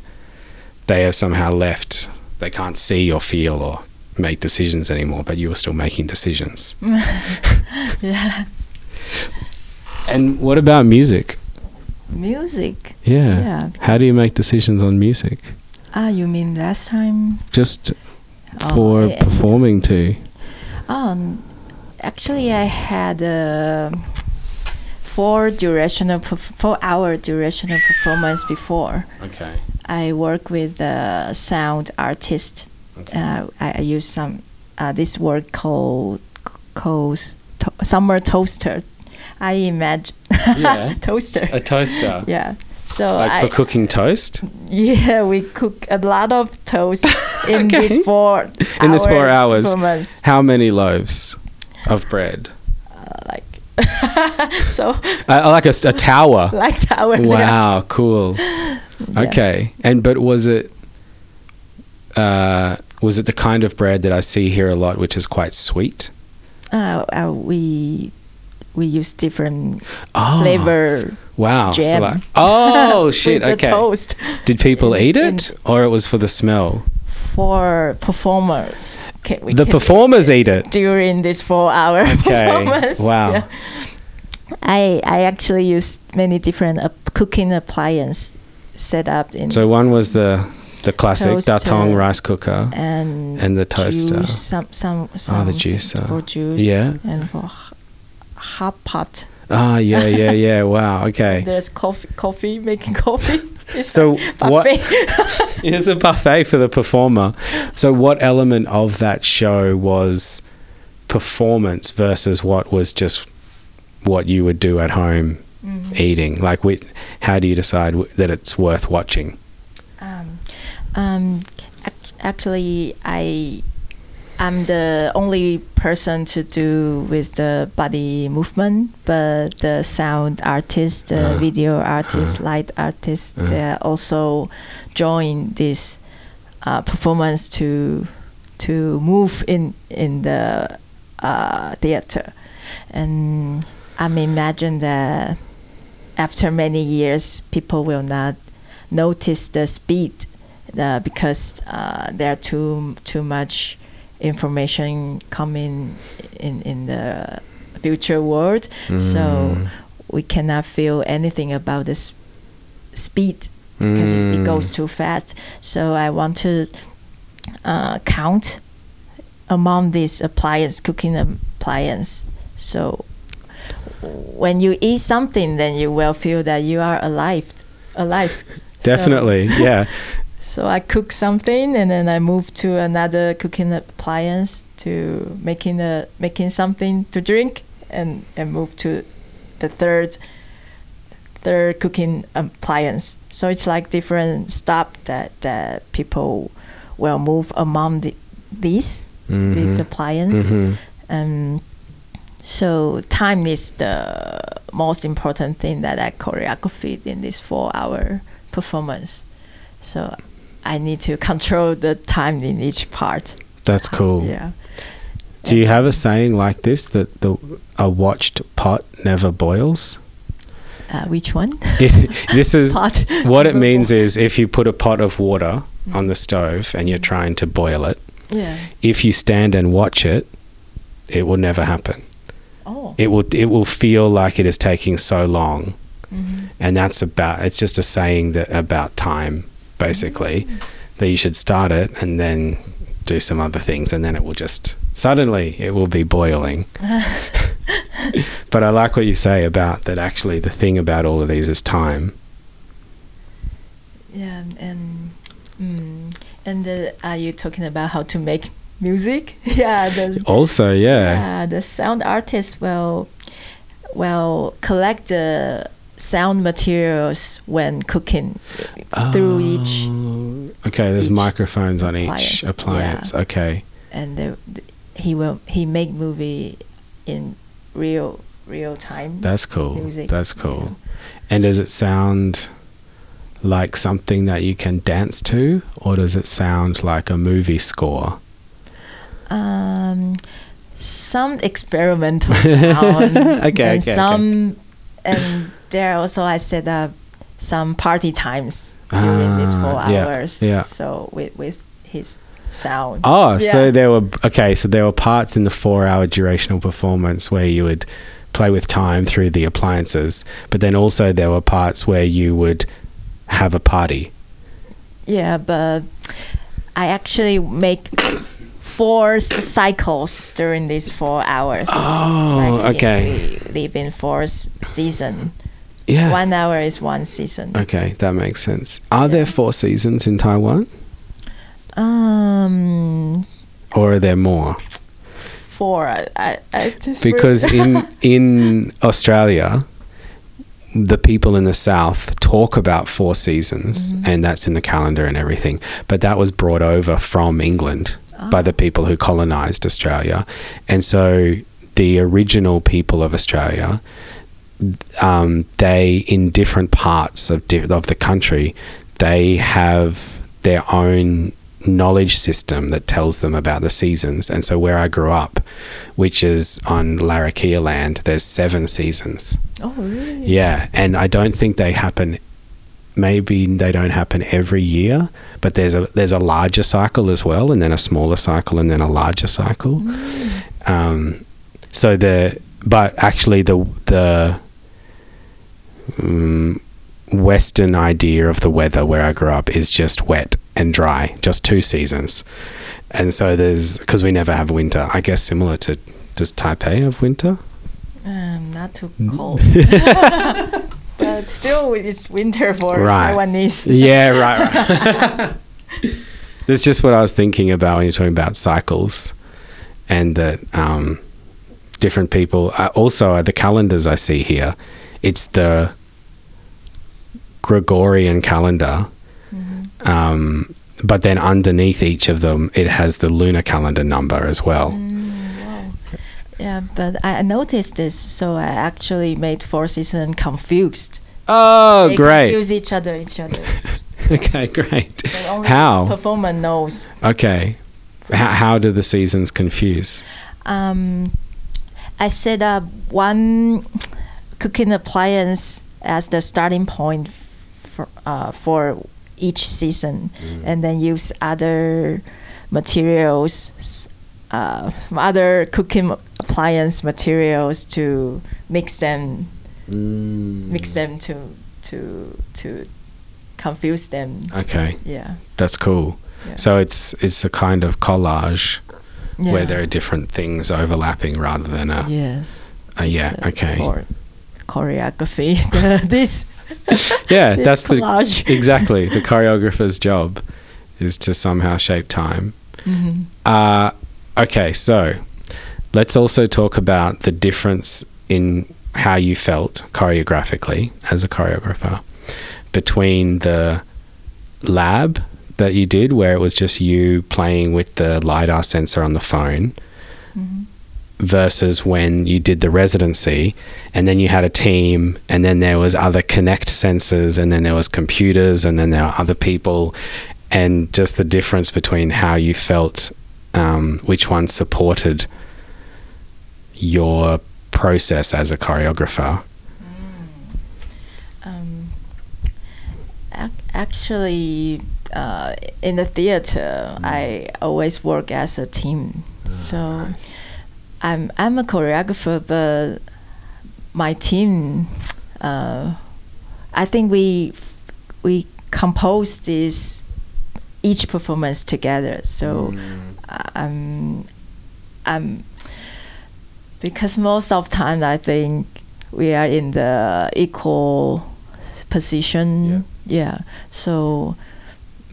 [0.87, 2.09] They have somehow left.
[2.39, 3.83] They can't see or feel or
[4.17, 6.75] make decisions anymore, but you are still making decisions.
[8.01, 8.45] yeah.
[10.09, 11.37] And what about music?
[12.11, 12.95] Music.
[13.03, 13.39] Yeah.
[13.39, 13.69] Yeah.
[13.79, 15.39] How do you make decisions on music?
[15.93, 17.39] Ah, you mean last time?
[17.51, 17.93] Just
[18.61, 20.13] Oh, for performing to.
[20.89, 21.41] Um,
[22.01, 23.91] actually, I had a
[25.03, 29.05] four durational, four hour durational performance before.
[29.23, 29.59] Okay.
[29.85, 32.69] I work with a sound artist.
[33.13, 34.41] Uh, I, I use some
[34.77, 36.19] uh, this word called
[36.73, 38.83] called to- summer toaster.
[39.39, 40.15] I imagine
[40.57, 40.93] Yeah.
[41.01, 41.47] toaster.
[41.51, 42.23] A toaster.
[42.27, 42.55] yeah.
[42.85, 44.43] So Like I, for cooking toast?
[44.69, 47.05] yeah, we cook a lot of toast
[47.47, 47.87] in Okay.
[47.87, 50.19] this four In this four hours.
[50.23, 51.37] How many loaves
[51.87, 52.49] of bread?
[53.27, 53.43] like
[54.69, 54.89] so
[55.29, 56.49] Uh, like a tower.
[56.53, 57.27] like tower yeah.
[57.27, 58.35] Wow, cool.
[59.17, 59.73] Okay.
[59.83, 60.71] And but was it
[62.17, 65.25] uh was it the kind of bread that I see here a lot which is
[65.27, 66.09] quite sweet?
[66.73, 68.11] uh, uh, we
[68.75, 69.83] we use different
[70.15, 70.39] Oh.
[70.41, 71.71] flavor Wow.
[71.71, 73.69] So like, oh shit, the okay.
[73.69, 76.83] toast Did people in- eat in- it or it was for the smell?
[77.35, 80.69] for performers The performers eat it.
[80.71, 82.47] during this four hour Okay.
[82.47, 83.31] performance Wow.
[83.33, 83.43] Yeah.
[84.61, 88.31] I I actually used many different uh, cooking appliance
[88.75, 90.43] set up in So one was the
[90.83, 91.29] the classic.
[91.45, 92.69] Datong rice cooker.
[92.73, 94.17] and and the toaster.
[94.19, 96.05] juice, some some some Oh, the juicer.
[96.07, 96.93] for juice Yeah.
[97.03, 97.49] and for
[98.41, 100.63] hot pot Ah, yeah, yeah, yeah.
[100.63, 101.07] Wow.
[101.07, 101.41] Okay.
[101.45, 103.41] there's coffee coffee making coffee
[103.73, 104.63] It's So what?
[104.65, 104.79] buffet.
[105.63, 107.33] It's a buffet for the performer.
[107.75, 110.41] So what element of that show was
[111.07, 113.27] performance versus what was just
[114.03, 115.99] what you would do at home Mhm.
[115.99, 116.39] eating?
[116.41, 116.79] Like, we,
[117.21, 119.37] how do you decide w- that it's worth watching?
[119.99, 120.39] Um,
[120.95, 121.41] um,
[121.85, 123.61] act- actually, I
[124.41, 131.35] I'm the only person to do with the body movement, but the sound artist, the
[131.35, 133.45] Uh, video artist, light artist, uh.
[133.45, 134.49] they also
[134.95, 135.99] join this
[136.65, 138.07] uh, performance to
[138.65, 140.79] to move in in the
[141.21, 142.33] uh, theater,
[142.89, 143.63] and
[143.99, 145.37] I'm imagine that
[146.17, 148.35] after many years, people will not
[148.89, 150.13] notice the speed
[150.79, 153.77] uh, because uh, there are too too much
[154.21, 155.95] information coming
[156.39, 157.39] in in the
[157.81, 158.67] future world.
[158.87, 159.67] So Mm.
[160.11, 162.13] we cannot feel anything about this
[162.93, 163.47] speed
[163.79, 164.75] because it, it goes Mm.
[164.75, 165.33] too fast.
[165.61, 166.67] So I want to
[167.65, 168.59] uh, count
[169.49, 172.23] among these appliance, cooking appliance.
[172.55, 173.03] So
[174.01, 177.45] when you eat something, then you will feel that you are alive,
[177.95, 178.31] alive.
[178.83, 179.85] So- Definitely, yeah.
[180.51, 184.91] so I cook something and then I move to another cooking appliance to
[185.41, 188.89] making a making something to drink and and move to
[189.59, 190.17] the third
[191.43, 193.15] third cooking appliance.
[193.29, 196.51] So it's like different stop that that people
[196.97, 198.13] will move among the,
[198.61, 199.81] these these Mhm.
[199.85, 200.49] appliance.
[200.49, 200.75] Mhm.
[201.09, 201.61] Um,
[202.43, 203.95] so time is the
[204.73, 209.23] most important thing that I choreographed in this four-hour performance.
[209.81, 210.15] So
[210.63, 213.35] I need to control the time in each part.
[213.65, 214.23] That's cool.
[214.23, 214.51] Yeah.
[215.43, 217.35] Do you have a saying like this that the
[217.77, 219.97] a watched pot never boils?
[220.91, 221.51] Uh, which one?
[222.33, 223.05] this is Pot.
[223.23, 226.89] what it means is if you put a pot of water on the stove and
[226.89, 227.97] you're trying to boil it,
[228.29, 228.57] Yeah.
[228.81, 230.27] if you stand and watch it,
[231.07, 232.03] it will never happen.
[232.65, 232.93] Oh.
[232.97, 235.73] It will it will feel like it is taking so long.
[236.13, 236.47] Mm-hmm.
[236.59, 239.45] And that's about it's just a saying that about time
[239.87, 240.47] basically
[240.97, 242.57] that you should start it and then
[243.05, 246.65] do some other things and then it will just suddenly it will be boiling.
[248.51, 251.49] but I like what you say about that actually the thing about all of these
[251.49, 252.13] is time.
[254.13, 255.11] Yeah, and
[255.61, 256.17] Mm.
[256.45, 259.37] And uh, are you talking about how to make music?
[259.43, 259.89] yeah.
[259.89, 261.13] The, Also, yeah.
[261.13, 263.07] yeah, the sound artist will
[263.93, 265.69] will collect the
[266.01, 268.39] sound materials when cooking
[269.11, 273.11] through each Oh, Okay, there's each microphones on each appliance, appliance.
[273.13, 273.19] yeah.
[273.21, 273.63] Okay.
[273.91, 274.63] and the, the-
[274.95, 276.57] he will he make movie
[277.05, 277.35] in
[277.73, 279.21] real real time.
[279.21, 279.75] That's cool.
[279.75, 280.75] Music, That's cool.
[281.29, 282.49] And does it sound
[283.41, 288.19] like something that you can dance to, or does it sound like a movie score?
[289.29, 290.15] Um,
[290.75, 293.15] some experimental sound.
[293.17, 293.73] Okay, okay, okay.
[293.73, 294.55] and some,
[295.05, 296.91] and there also I set up
[297.37, 300.41] some party times during these four Ah, yeah, hours.
[300.41, 300.61] yeah.
[300.63, 302.17] So with with his
[302.51, 303.01] sound.
[303.03, 304.53] Oh, so there were okay.
[304.55, 307.85] So there were parts in the four-hour durational performance where you would
[308.33, 312.65] play with time through the appliances, but then also there were parts where you would
[313.27, 314.11] have a party.
[315.05, 315.83] Yeah, but
[316.75, 317.89] I actually make
[318.61, 321.67] four cycles during these four hours.
[321.71, 323.39] Oh, Like in- okay.
[323.53, 325.31] we live in four s- season.
[325.87, 326.11] Yeah.
[326.11, 327.51] One hour is one season.
[327.55, 328.79] Okay, that makes sense.
[328.91, 330.67] Are there four seasons in Taiwan,
[331.75, 333.21] Um,
[333.75, 334.55] or are there more?
[335.49, 335.87] four.
[335.87, 339.63] I, I, I just because in in Australia,
[340.75, 345.15] the people in the south talk about four seasons, and that's in the calendar and
[345.17, 345.59] everything.
[345.87, 347.97] But that was brought over from England
[348.31, 350.25] by the people who colonized Australia,
[350.67, 351.35] and so
[351.75, 353.81] the original people of Australia,
[355.01, 358.55] um, they in different parts of di- of the country,
[358.99, 361.31] they have their own
[361.67, 364.29] knowledge system that tells them about the seasons.
[364.29, 365.39] And so where I grew up,
[365.95, 369.37] which is on Larrakia land, there's seven seasons.
[369.61, 370.25] oh really?
[370.25, 372.17] Yeah, and I don't think they happen.
[372.95, 377.51] Maybe they don't happen every year, but there's a there's a larger cycle as well,
[377.51, 379.81] and then a smaller cycle, and then a larger cycle.
[380.67, 381.25] Um,
[381.71, 384.39] so the but actually the the
[386.01, 386.59] um,
[387.11, 391.43] Western idea of the weather where I grew up is just wet and dry, just
[391.43, 392.23] two seasons,
[392.91, 394.89] and so there's because we never have winter.
[394.93, 395.77] I guess similar to
[396.15, 397.37] does Taipei have winter?
[398.05, 399.15] Um, not too Mm.
[399.17, 399.41] cold.
[400.97, 403.13] but still, it's winter for Right.
[403.15, 403.67] Taiwanese.
[403.69, 404.53] Yeah, right,
[405.19, 405.33] right.
[406.47, 409.13] That's just what I was thinking about when you're talking about cycles,
[409.87, 410.99] and that um,
[411.79, 412.51] different people.
[412.57, 414.55] Uh, also, uh, the calendars I see here,
[415.01, 415.73] it's the
[417.41, 418.87] Gregorian calendar,
[419.33, 419.89] Mm-hmm.
[419.89, 424.71] um, but then underneath each of them, it has the lunar calendar number as well.
[424.71, 425.71] Mm, wow.
[426.37, 430.99] Yeah, but I noticed this, so I actually made four seasons confused.
[431.29, 432.31] Oh, they great!
[432.31, 433.41] confuse each other, each other.
[434.11, 435.03] Okay, great.
[435.29, 435.87] Only How?
[435.87, 436.85] Performer knows.
[437.01, 437.55] Okay,
[438.11, 440.03] how, how do the seasons confuse?
[440.45, 441.11] Um,
[441.97, 443.65] I set up one
[444.41, 447.09] cooking appliance as the starting point
[447.63, 448.77] for uh, for
[449.17, 450.09] each season,
[450.45, 452.01] and then use other
[452.49, 453.51] materials,
[454.31, 459.27] uh, other cooking appliance materials to mix them,
[459.67, 461.13] mix them to
[461.69, 462.65] to to
[463.37, 464.21] confuse them.
[464.33, 464.77] Okay.
[464.85, 465.15] Yeah.
[465.37, 465.97] That's cool.
[466.27, 466.35] Yeah.
[466.37, 468.59] So it's it's a kind of collage
[469.17, 472.43] where there are different things overlapping rather than a Yes.
[472.77, 473.11] a yeah.
[473.11, 473.83] So Okay.
[474.51, 476.25] Choreography, the, this
[477.09, 480.19] Yeah, this that's the exactly the choreographer's job
[480.79, 482.33] is to somehow shape time.
[482.65, 483.05] Mhm.
[483.25, 483.71] Uh,
[484.17, 484.93] okay, so
[485.73, 491.81] let's also talk about the difference in how you felt choreographically as a choreographer
[492.51, 493.61] between the
[494.43, 495.01] lab
[495.37, 498.99] that you did, where it was just you playing with the LiDAR sensor on the
[498.99, 499.53] phone,
[500.17, 500.45] Mhm.
[501.01, 503.33] Versus when you did the residency
[503.73, 507.41] and then you had a team and then there was other Kinect sensors and then
[507.41, 509.73] there was computers and then there were other people
[510.29, 512.91] and just the difference between how you felt
[513.33, 515.07] um, which one supported
[516.53, 517.19] your
[517.51, 519.23] process as a choreographer.
[521.23, 521.69] Um,
[523.13, 524.61] ac- actually,
[524.93, 529.03] uh, in the theater, I always work as a team.
[529.31, 529.87] So
[530.83, 532.81] I'm I'm a choreographer, but
[533.73, 534.67] my team,
[535.21, 535.75] uh,
[536.53, 537.33] I think we
[538.03, 539.83] we compose this
[540.63, 542.01] each performance together.
[542.03, 542.53] So
[543.35, 544.03] I'm
[544.85, 545.23] I'm
[546.59, 548.47] because most of the time I think
[548.91, 551.05] we are in the equal
[551.69, 552.65] position.
[552.85, 553.19] Yeah.
[553.51, 554.15] So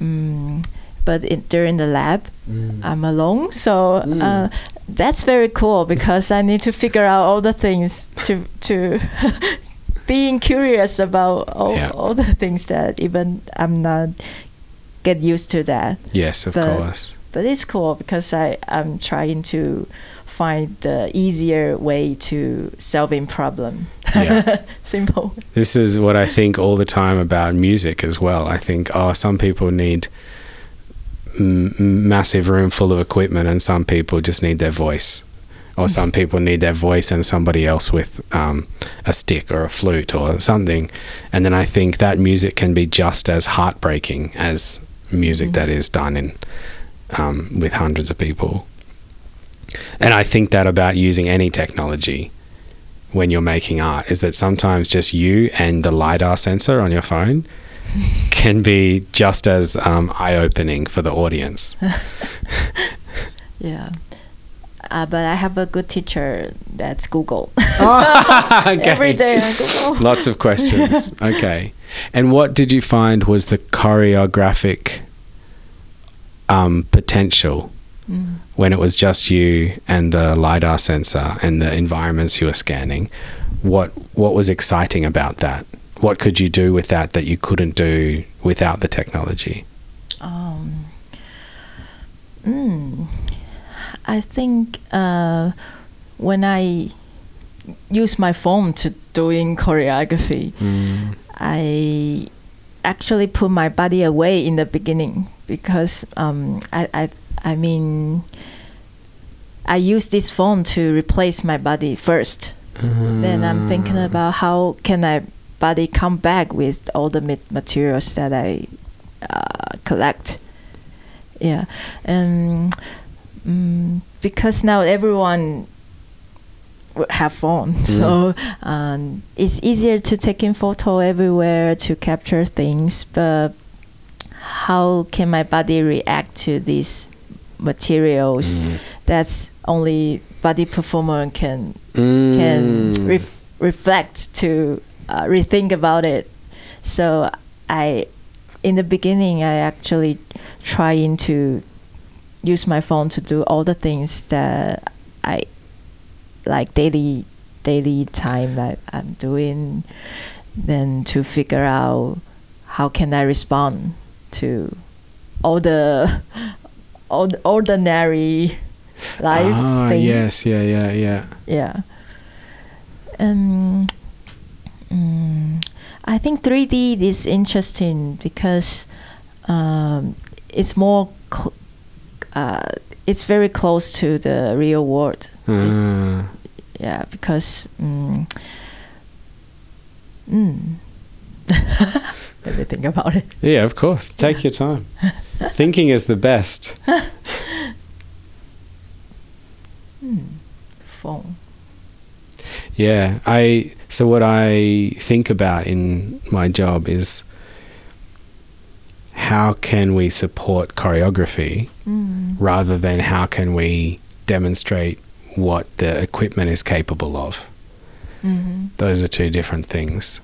[0.00, 0.64] mm,
[1.08, 2.80] but in, during the lab, Mm.
[2.90, 3.52] I'm alone.
[3.52, 3.72] So
[4.04, 4.22] Mm.
[4.22, 4.48] uh,
[4.96, 8.34] that's very cool because I need to figure out all the things to
[8.68, 8.98] to
[10.06, 11.90] being curious about all, Yeah.
[11.94, 14.08] all the things that even I'm not
[15.02, 15.96] get used to that.
[16.12, 17.16] Yes, of But- course.
[17.32, 19.86] But it's cool because I I'm trying to
[20.26, 23.86] find the easier way to solving problem.
[24.14, 24.60] Yeah.
[24.84, 25.32] Simple.
[25.54, 28.46] This is what I think all the time about music as well.
[28.54, 30.08] I think, oh, some people need
[31.38, 35.22] m- massive room full of equipment, and some people just need their voice,
[35.76, 38.66] or some people need their voice and somebody else with um,
[39.06, 40.90] a stick or a flute or something.
[41.32, 44.80] And then I think that music can be just as heartbreaking as
[45.10, 46.32] music that is done in
[47.16, 48.66] um, with hundreds of people.
[50.00, 52.30] And I think that about using any technology
[53.12, 57.02] when you're making art is that sometimes just you and the lidar sensor on your
[57.02, 57.46] phone
[58.30, 61.76] can be just as um, eye-opening for the audience.
[63.60, 63.88] Yeah.
[64.88, 66.52] Uh, but I have a good teacher.
[66.76, 67.52] That's Google.
[67.58, 68.82] Okay.
[68.82, 70.02] Every day on Google.
[70.02, 71.12] Lots of questions.
[71.20, 71.72] Okay.
[72.12, 75.00] And what did you find was the choreographic
[76.48, 77.72] um, potential
[78.08, 78.36] Mm.
[78.56, 83.10] when it was just you and the lidar sensor and the environments you were scanning?
[83.60, 85.66] What what was exciting about that?
[86.00, 89.64] What could you do with that that you couldn't do without the technology?
[90.20, 90.86] Um,
[92.44, 93.06] mm,
[94.06, 95.52] I think uh,
[96.18, 96.90] when I
[97.90, 100.52] use my phone to doing choreography,
[101.34, 102.28] I
[102.84, 107.08] actually put my body away in the beginning because um, I, I
[107.44, 108.24] I mean
[109.66, 112.54] I use this phone to replace my body first.
[112.80, 115.22] Then I'm thinking about how can I
[115.58, 118.66] body come back with all the materials that I
[119.28, 120.38] uh, collect.
[121.40, 121.64] Yeah,
[122.04, 122.74] and
[123.46, 125.66] mm, because now everyone
[127.10, 133.04] have phone, so um, it's easier to take in photo everywhere to capture things.
[133.04, 133.50] But
[134.40, 137.08] how can my body react to these
[137.58, 138.58] materials?
[138.60, 138.78] Mm.
[139.06, 142.36] That's only body performer can Mm.
[142.36, 146.30] can ref- reflect to uh, rethink about it.
[146.82, 147.30] So
[147.68, 148.06] I,
[148.62, 150.18] in the beginning, I actually
[150.62, 151.62] trying to
[152.42, 154.92] use my phone to do all the things that
[155.24, 155.42] I
[156.46, 157.24] like daily
[157.62, 159.84] daily time that I'm doing.
[160.56, 162.18] Then to figure out
[162.66, 163.94] how can I respond
[164.32, 164.76] to
[165.44, 166.22] all the
[167.10, 168.58] all the ordinary
[169.20, 170.02] life Ah, thing.
[170.04, 171.24] yes, yeah, yeah, yeah.
[171.46, 171.80] Yeah.
[173.20, 173.86] Um,
[174.90, 175.62] mm,
[176.04, 178.86] I think 3D is interesting because
[179.46, 180.14] um,
[180.48, 181.52] it's more, cl-
[182.34, 182.62] uh,
[183.06, 185.30] it's very close to the real world.
[185.48, 186.28] Ah.
[186.80, 187.68] yeah, because.
[187.80, 188.26] Mm,
[190.30, 190.58] mm.
[192.44, 193.24] Let me think about it.
[193.42, 194.12] Yeah, of course.
[194.14, 194.86] Take your time.
[195.52, 196.78] Thinking is the best.
[200.00, 200.18] Hmm.
[201.02, 201.34] Phone.
[202.78, 207.24] Yeah, I so what I think about in my job is
[209.12, 212.36] how can we support choreography Mm.
[212.38, 214.98] rather than how can we demonstrate
[215.36, 217.48] what the equipment is capable of.
[218.22, 220.20] hmm Those are two different things.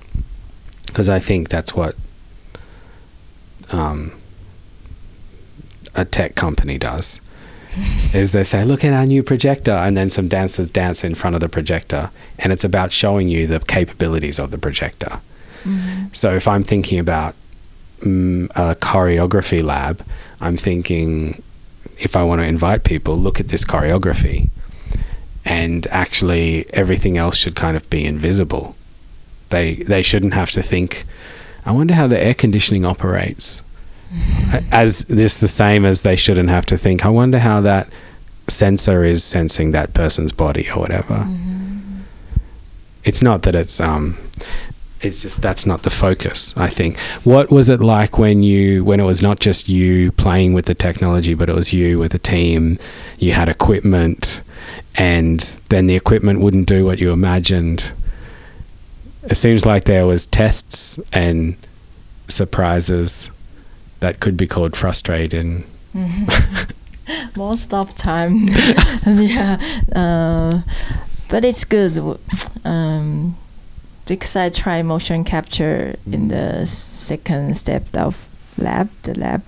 [0.85, 1.95] Because I think that's what
[3.71, 4.11] um,
[5.95, 7.19] a tech company does.
[8.13, 11.35] Is they say, look at our new projector, and then some dancers dance in front
[11.35, 12.09] of the projector,
[12.39, 15.19] and it's about showing you the capabilities of the projector.
[15.63, 17.35] hmm So if I'm thinking about
[17.99, 20.05] mm, a choreography lab,
[20.41, 21.41] I'm thinking
[21.97, 24.49] if I want to invite people, look at this choreography.
[25.45, 28.75] And actually, everything else should kind of be invisible.
[29.49, 31.05] They they shouldn't have to think.
[31.65, 33.63] I wonder how the air conditioning operates.
[34.71, 37.05] As just the same as they shouldn't have to think.
[37.05, 37.89] I wonder how that
[38.47, 41.17] sensor is sensing that person's body or whatever.
[41.23, 42.01] hmm
[43.03, 44.17] It's not that it's um
[45.01, 48.99] it's just that's not the focus i think what was it like when you when
[48.99, 52.17] it was not just you playing with the technology but it was you with a
[52.19, 52.77] team
[53.19, 54.41] you had equipment
[54.95, 57.93] and then the equipment wouldn't do what you imagined
[59.23, 61.55] it seems like there was tests and
[62.27, 63.29] surprises
[64.05, 65.63] that could be called frustrating.
[65.95, 66.27] Mhm.
[67.35, 68.47] most of time.
[69.05, 69.57] Yeah
[69.95, 70.61] uh,
[71.29, 71.97] but it's good.
[72.65, 73.37] Um,
[74.05, 78.13] because i try motion capture in the second step of
[78.57, 79.41] lab the lab.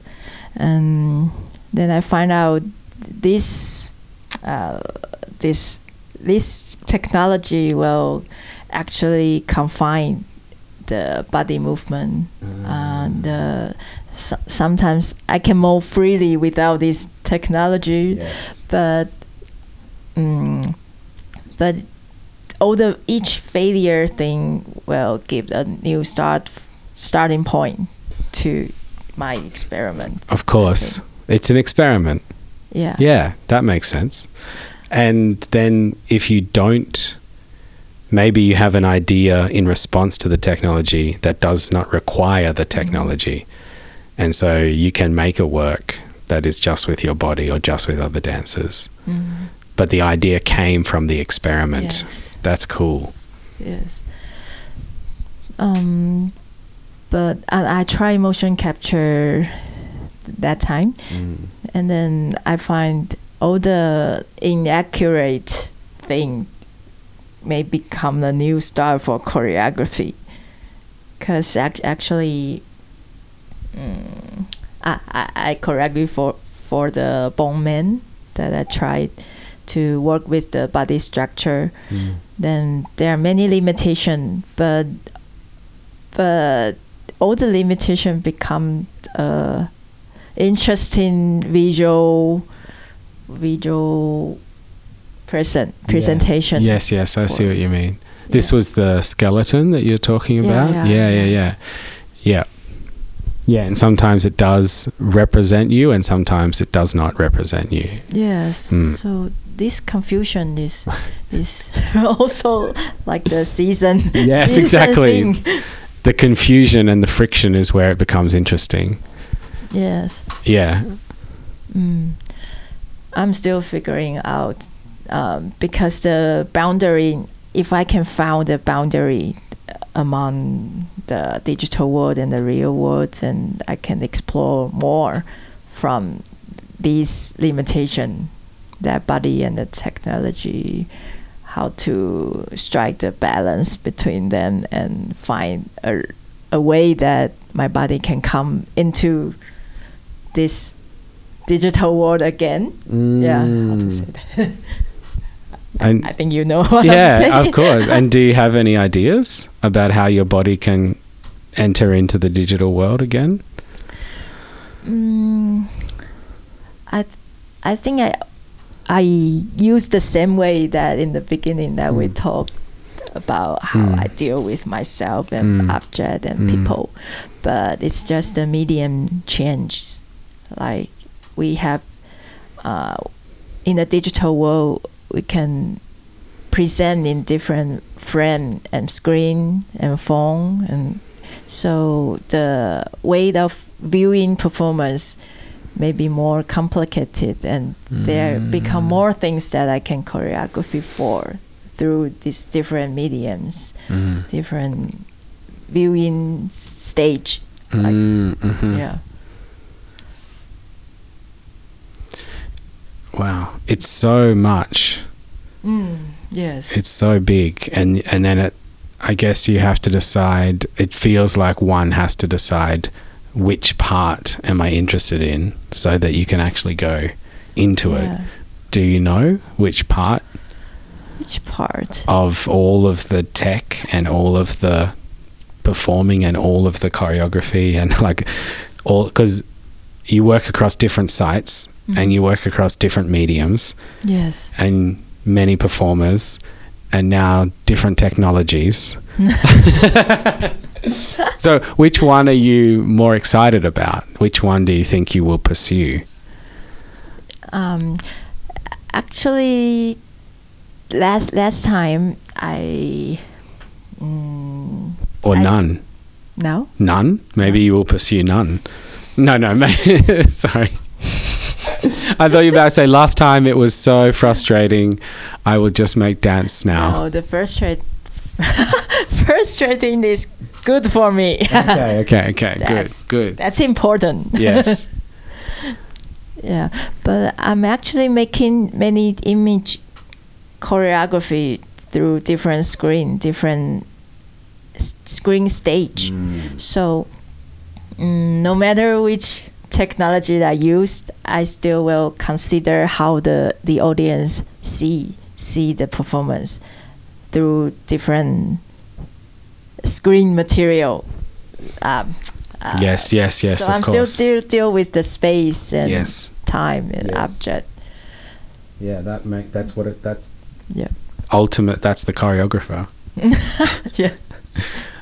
[0.55, 1.29] And
[1.73, 2.61] then I find out
[3.21, 3.91] this
[4.43, 4.79] uh,
[5.39, 5.79] this
[6.19, 8.23] this technology will
[8.71, 10.23] actually confine
[10.87, 12.27] the body movement
[12.65, 13.73] and uh,
[14.17, 18.19] so- sometimes I can move freely without this technology
[18.69, 19.07] but
[20.15, 20.75] mm,
[21.57, 21.75] but
[22.59, 26.49] all the each failure thing will give a new start
[26.95, 27.87] starting point
[28.31, 28.71] to
[29.15, 31.01] my experiment Of course.
[31.27, 32.21] It's an experiment.
[32.71, 34.27] yeah Yeah, that makes sense.
[34.89, 37.17] And then if you don't,
[38.11, 42.65] maybe you have an idea in response to the technology that does not require the
[42.65, 43.45] technology.
[44.17, 47.87] And so you can make a work that is just with your body or just
[47.87, 48.89] with other dancers.
[49.07, 51.83] Mm, But the idea came from the experiment.
[51.85, 53.13] yes That's cool.
[53.59, 54.03] yes
[55.59, 56.31] um
[57.09, 59.49] but I, I try motion capture
[60.39, 60.93] that time
[61.73, 66.45] and then I find all the inaccurate thing
[67.43, 70.13] may become the new style for choreography.
[71.17, 72.61] Because ac- actually,
[73.77, 74.45] mm,
[74.83, 78.01] I, I, I choreography for, for the bone man
[78.35, 79.11] that I tried
[79.67, 81.71] to work with the body structure.
[82.39, 84.85] Then there are many limitations, but
[86.11, 86.77] but
[87.19, 89.67] all the limitation become uh,
[90.35, 92.43] interesting visual
[93.27, 94.39] visual
[95.25, 96.63] present presentation.
[96.63, 97.97] Yes, yes, I see what you mean.
[98.29, 100.71] This was the skeleton that you're talking about?
[100.71, 101.25] yeah, yeah, yeah, yeah.
[101.25, 101.55] yeah.
[102.21, 102.43] Yeah.
[103.47, 107.89] Yeah, and sometimes it does represent you and sometimes it does not represent you.
[108.09, 108.71] Yes.
[108.71, 108.89] Mm.
[108.89, 110.85] So this confusion is
[111.31, 112.73] is also
[113.05, 114.01] like the season.
[114.13, 115.33] Yes, season exactly.
[115.33, 115.61] thing.
[116.03, 118.97] The confusion and the friction is where it becomes interesting.
[119.71, 120.25] Yes.
[120.43, 120.83] Yeah.
[121.73, 122.11] Mm.
[123.13, 124.67] I'm still figuring out
[125.09, 127.17] um, because the boundary,
[127.53, 129.37] if I can find the boundary
[129.97, 135.25] among the digital world and the real world, and I can explore more
[135.67, 136.23] from
[136.79, 138.29] these limitation,
[138.79, 140.85] that body and the technology,
[141.43, 146.03] how to strike the balance between them and find a,
[146.51, 149.33] a way that my body can come into
[150.35, 150.75] this
[151.47, 152.71] digital world again.
[152.87, 154.13] Yeah, how to say mm.
[154.35, 154.51] that?
[155.79, 157.87] And I think you know what I'm yeah, of course.
[157.87, 160.97] And do you have any ideas about how your body can
[161.55, 163.41] enter into the digital world again?
[164.85, 165.65] Mm,
[166.91, 167.15] I, th-
[167.63, 168.13] I think I,
[168.89, 172.15] I use the same way that in the beginning that we Mm.
[172.15, 172.53] talked
[173.15, 173.99] about how Mm.
[173.99, 175.75] I deal with myself and Mm.
[175.75, 176.49] object and Mm.
[176.49, 176.89] people,
[177.41, 179.99] but it's just the medium change.
[180.57, 180.89] Like
[181.35, 181.81] we have,
[182.63, 182.95] uh,
[183.65, 185.79] in the digital world, we can
[186.51, 190.99] present in different frame and screen and phone and
[191.47, 195.17] so the way of viewing performance
[195.75, 198.89] may be more complicated and there become Mm.
[198.89, 201.35] more things that I can choreography for
[201.77, 204.27] through these different mediums, Mm.
[204.29, 205.05] different
[205.69, 207.41] viewing stage.
[207.71, 208.77] Like, Mm, mhm.
[208.77, 208.95] Yeah.
[213.17, 213.53] Wow.
[213.67, 215.01] It's so much.
[215.65, 215.97] Mm,
[216.31, 216.77] yes.
[216.77, 218.53] It's so big and and then it
[219.01, 222.89] I guess you have to decide it feels like one has to decide
[223.33, 227.07] which part am I interested in so that you can actually go
[227.55, 228.19] into it.
[228.71, 230.23] Do you know which part
[231.19, 232.03] Which part?
[232.07, 234.93] of all of the tech and all of the
[235.63, 238.27] performing and all of the choreography and like
[238.85, 239.43] all because
[240.05, 241.97] you work across different sites Mhm.
[241.97, 243.73] and you work across different mediums
[244.03, 244.51] Yes.
[244.57, 246.39] and many performers
[246.91, 248.97] and now different technologies.
[251.39, 254.03] so, which one are you more excited about?
[254.19, 256.01] Which one do you think you will pursue?
[257.53, 257.97] Um,
[258.93, 259.97] actually,
[260.91, 263.19] last last time I
[264.01, 264.91] mm,
[265.23, 265.79] Or I- none?
[266.37, 267.19] no None?
[267.35, 268.59] Maybe you will pursue none.
[269.17, 269.67] No, no,
[270.29, 270.71] sorry.
[272.19, 274.99] I thought you were about to say last time it was so frustrating.
[275.45, 276.91] I will just make dance now.
[276.91, 277.81] no the first trade
[279.25, 280.27] frustrating is
[280.63, 281.39] good for me.
[281.41, 282.55] Okay, okay, okay.
[282.59, 283.37] That's- good, good.
[283.37, 284.27] That's important.
[284.33, 284.87] Yes.
[286.43, 286.69] yeah,
[287.03, 289.79] but I'm actually making many image
[290.59, 293.85] choreography through different screen, different
[294.77, 296.11] screen stage.
[296.11, 296.59] Mm.
[296.59, 297.07] So
[297.97, 303.79] mm, no matter which technology that I used, I still will consider how the the
[303.81, 306.59] audience see see the performance
[307.31, 308.59] through different
[309.83, 311.05] screen material.
[311.81, 312.15] Um,
[312.61, 313.59] uh, yes, yes, yes.
[313.65, 313.93] so of I'm course.
[313.93, 316.29] still still deal with the space and yes.
[316.45, 317.17] time and Yes.
[317.17, 317.67] object.
[318.79, 320.31] Yeah, that make that's what it that's
[320.73, 320.87] Yeah.
[321.31, 322.87] ultimate that's the choreographer.
[323.97, 324.13] yeah.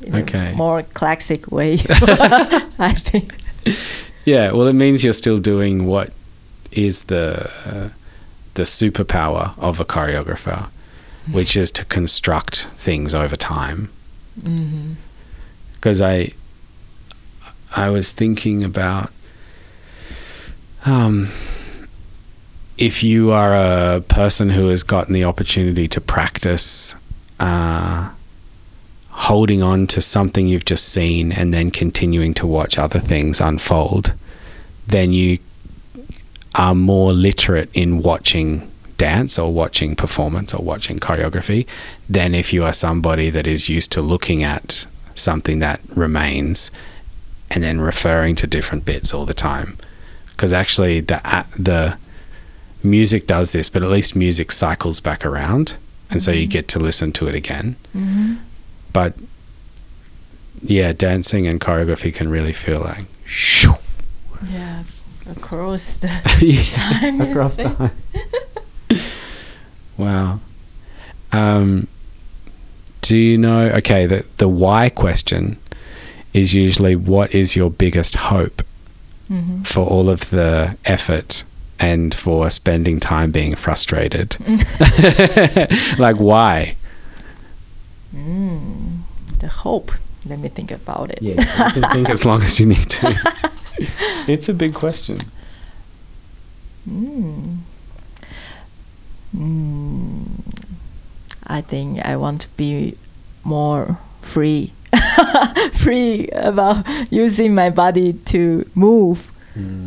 [0.01, 0.53] In Okay.
[0.55, 1.74] more classic way,
[2.80, 3.34] I think.
[4.26, 6.11] Yeah, well, it means you're still doing what
[6.71, 7.89] is the uh,
[8.55, 10.67] the superpower of a choreographer,
[11.32, 13.91] which is to construct things over time.
[15.76, 16.32] Because I
[17.76, 19.11] I was thinking about
[20.86, 21.30] um,
[22.78, 26.95] if you are a person who has gotten the opportunity to practice
[27.39, 28.09] uh,
[29.18, 34.13] holding on to something you've just seen and then continuing to watch other things unfold,
[34.88, 35.39] then you
[36.53, 41.66] are more literate in watching dance or watching performance or watching choreography
[42.09, 44.86] than if you are somebody that is used to looking at
[45.16, 46.72] something that remains
[47.51, 49.78] and then referring to different bits all the time.
[50.32, 51.22] Because actually the
[51.57, 51.97] the
[52.84, 55.76] music does this but at least music cycles back around
[56.11, 56.51] and so you Mhm.
[56.51, 57.76] get to listen to it again.
[57.93, 58.36] Hmm
[58.96, 59.14] but
[60.64, 63.74] yeah dancing and choreography can really feel like shoo,
[64.50, 64.84] Yeah.
[65.30, 66.08] Across the
[66.74, 67.20] time.
[67.20, 67.91] across time
[69.98, 70.39] wow
[71.32, 71.88] um
[73.02, 75.58] do you know okay the the why question
[76.34, 78.62] is usually what is your biggest hope
[79.30, 79.66] Mhm.
[79.66, 81.43] for all of the effort
[81.80, 84.38] and for spending time being frustrated
[85.98, 86.76] like why
[88.16, 89.01] Mm,
[89.39, 89.91] the hope.
[90.26, 91.20] Let me think about it.
[91.22, 91.36] yeah
[91.76, 93.13] you can think as long as you need to
[94.28, 95.20] it's a big question
[96.89, 97.57] Mm.
[99.36, 100.26] Mm.
[101.47, 102.95] I think I want to be
[103.43, 104.72] more free,
[105.74, 109.32] free about using my body to move.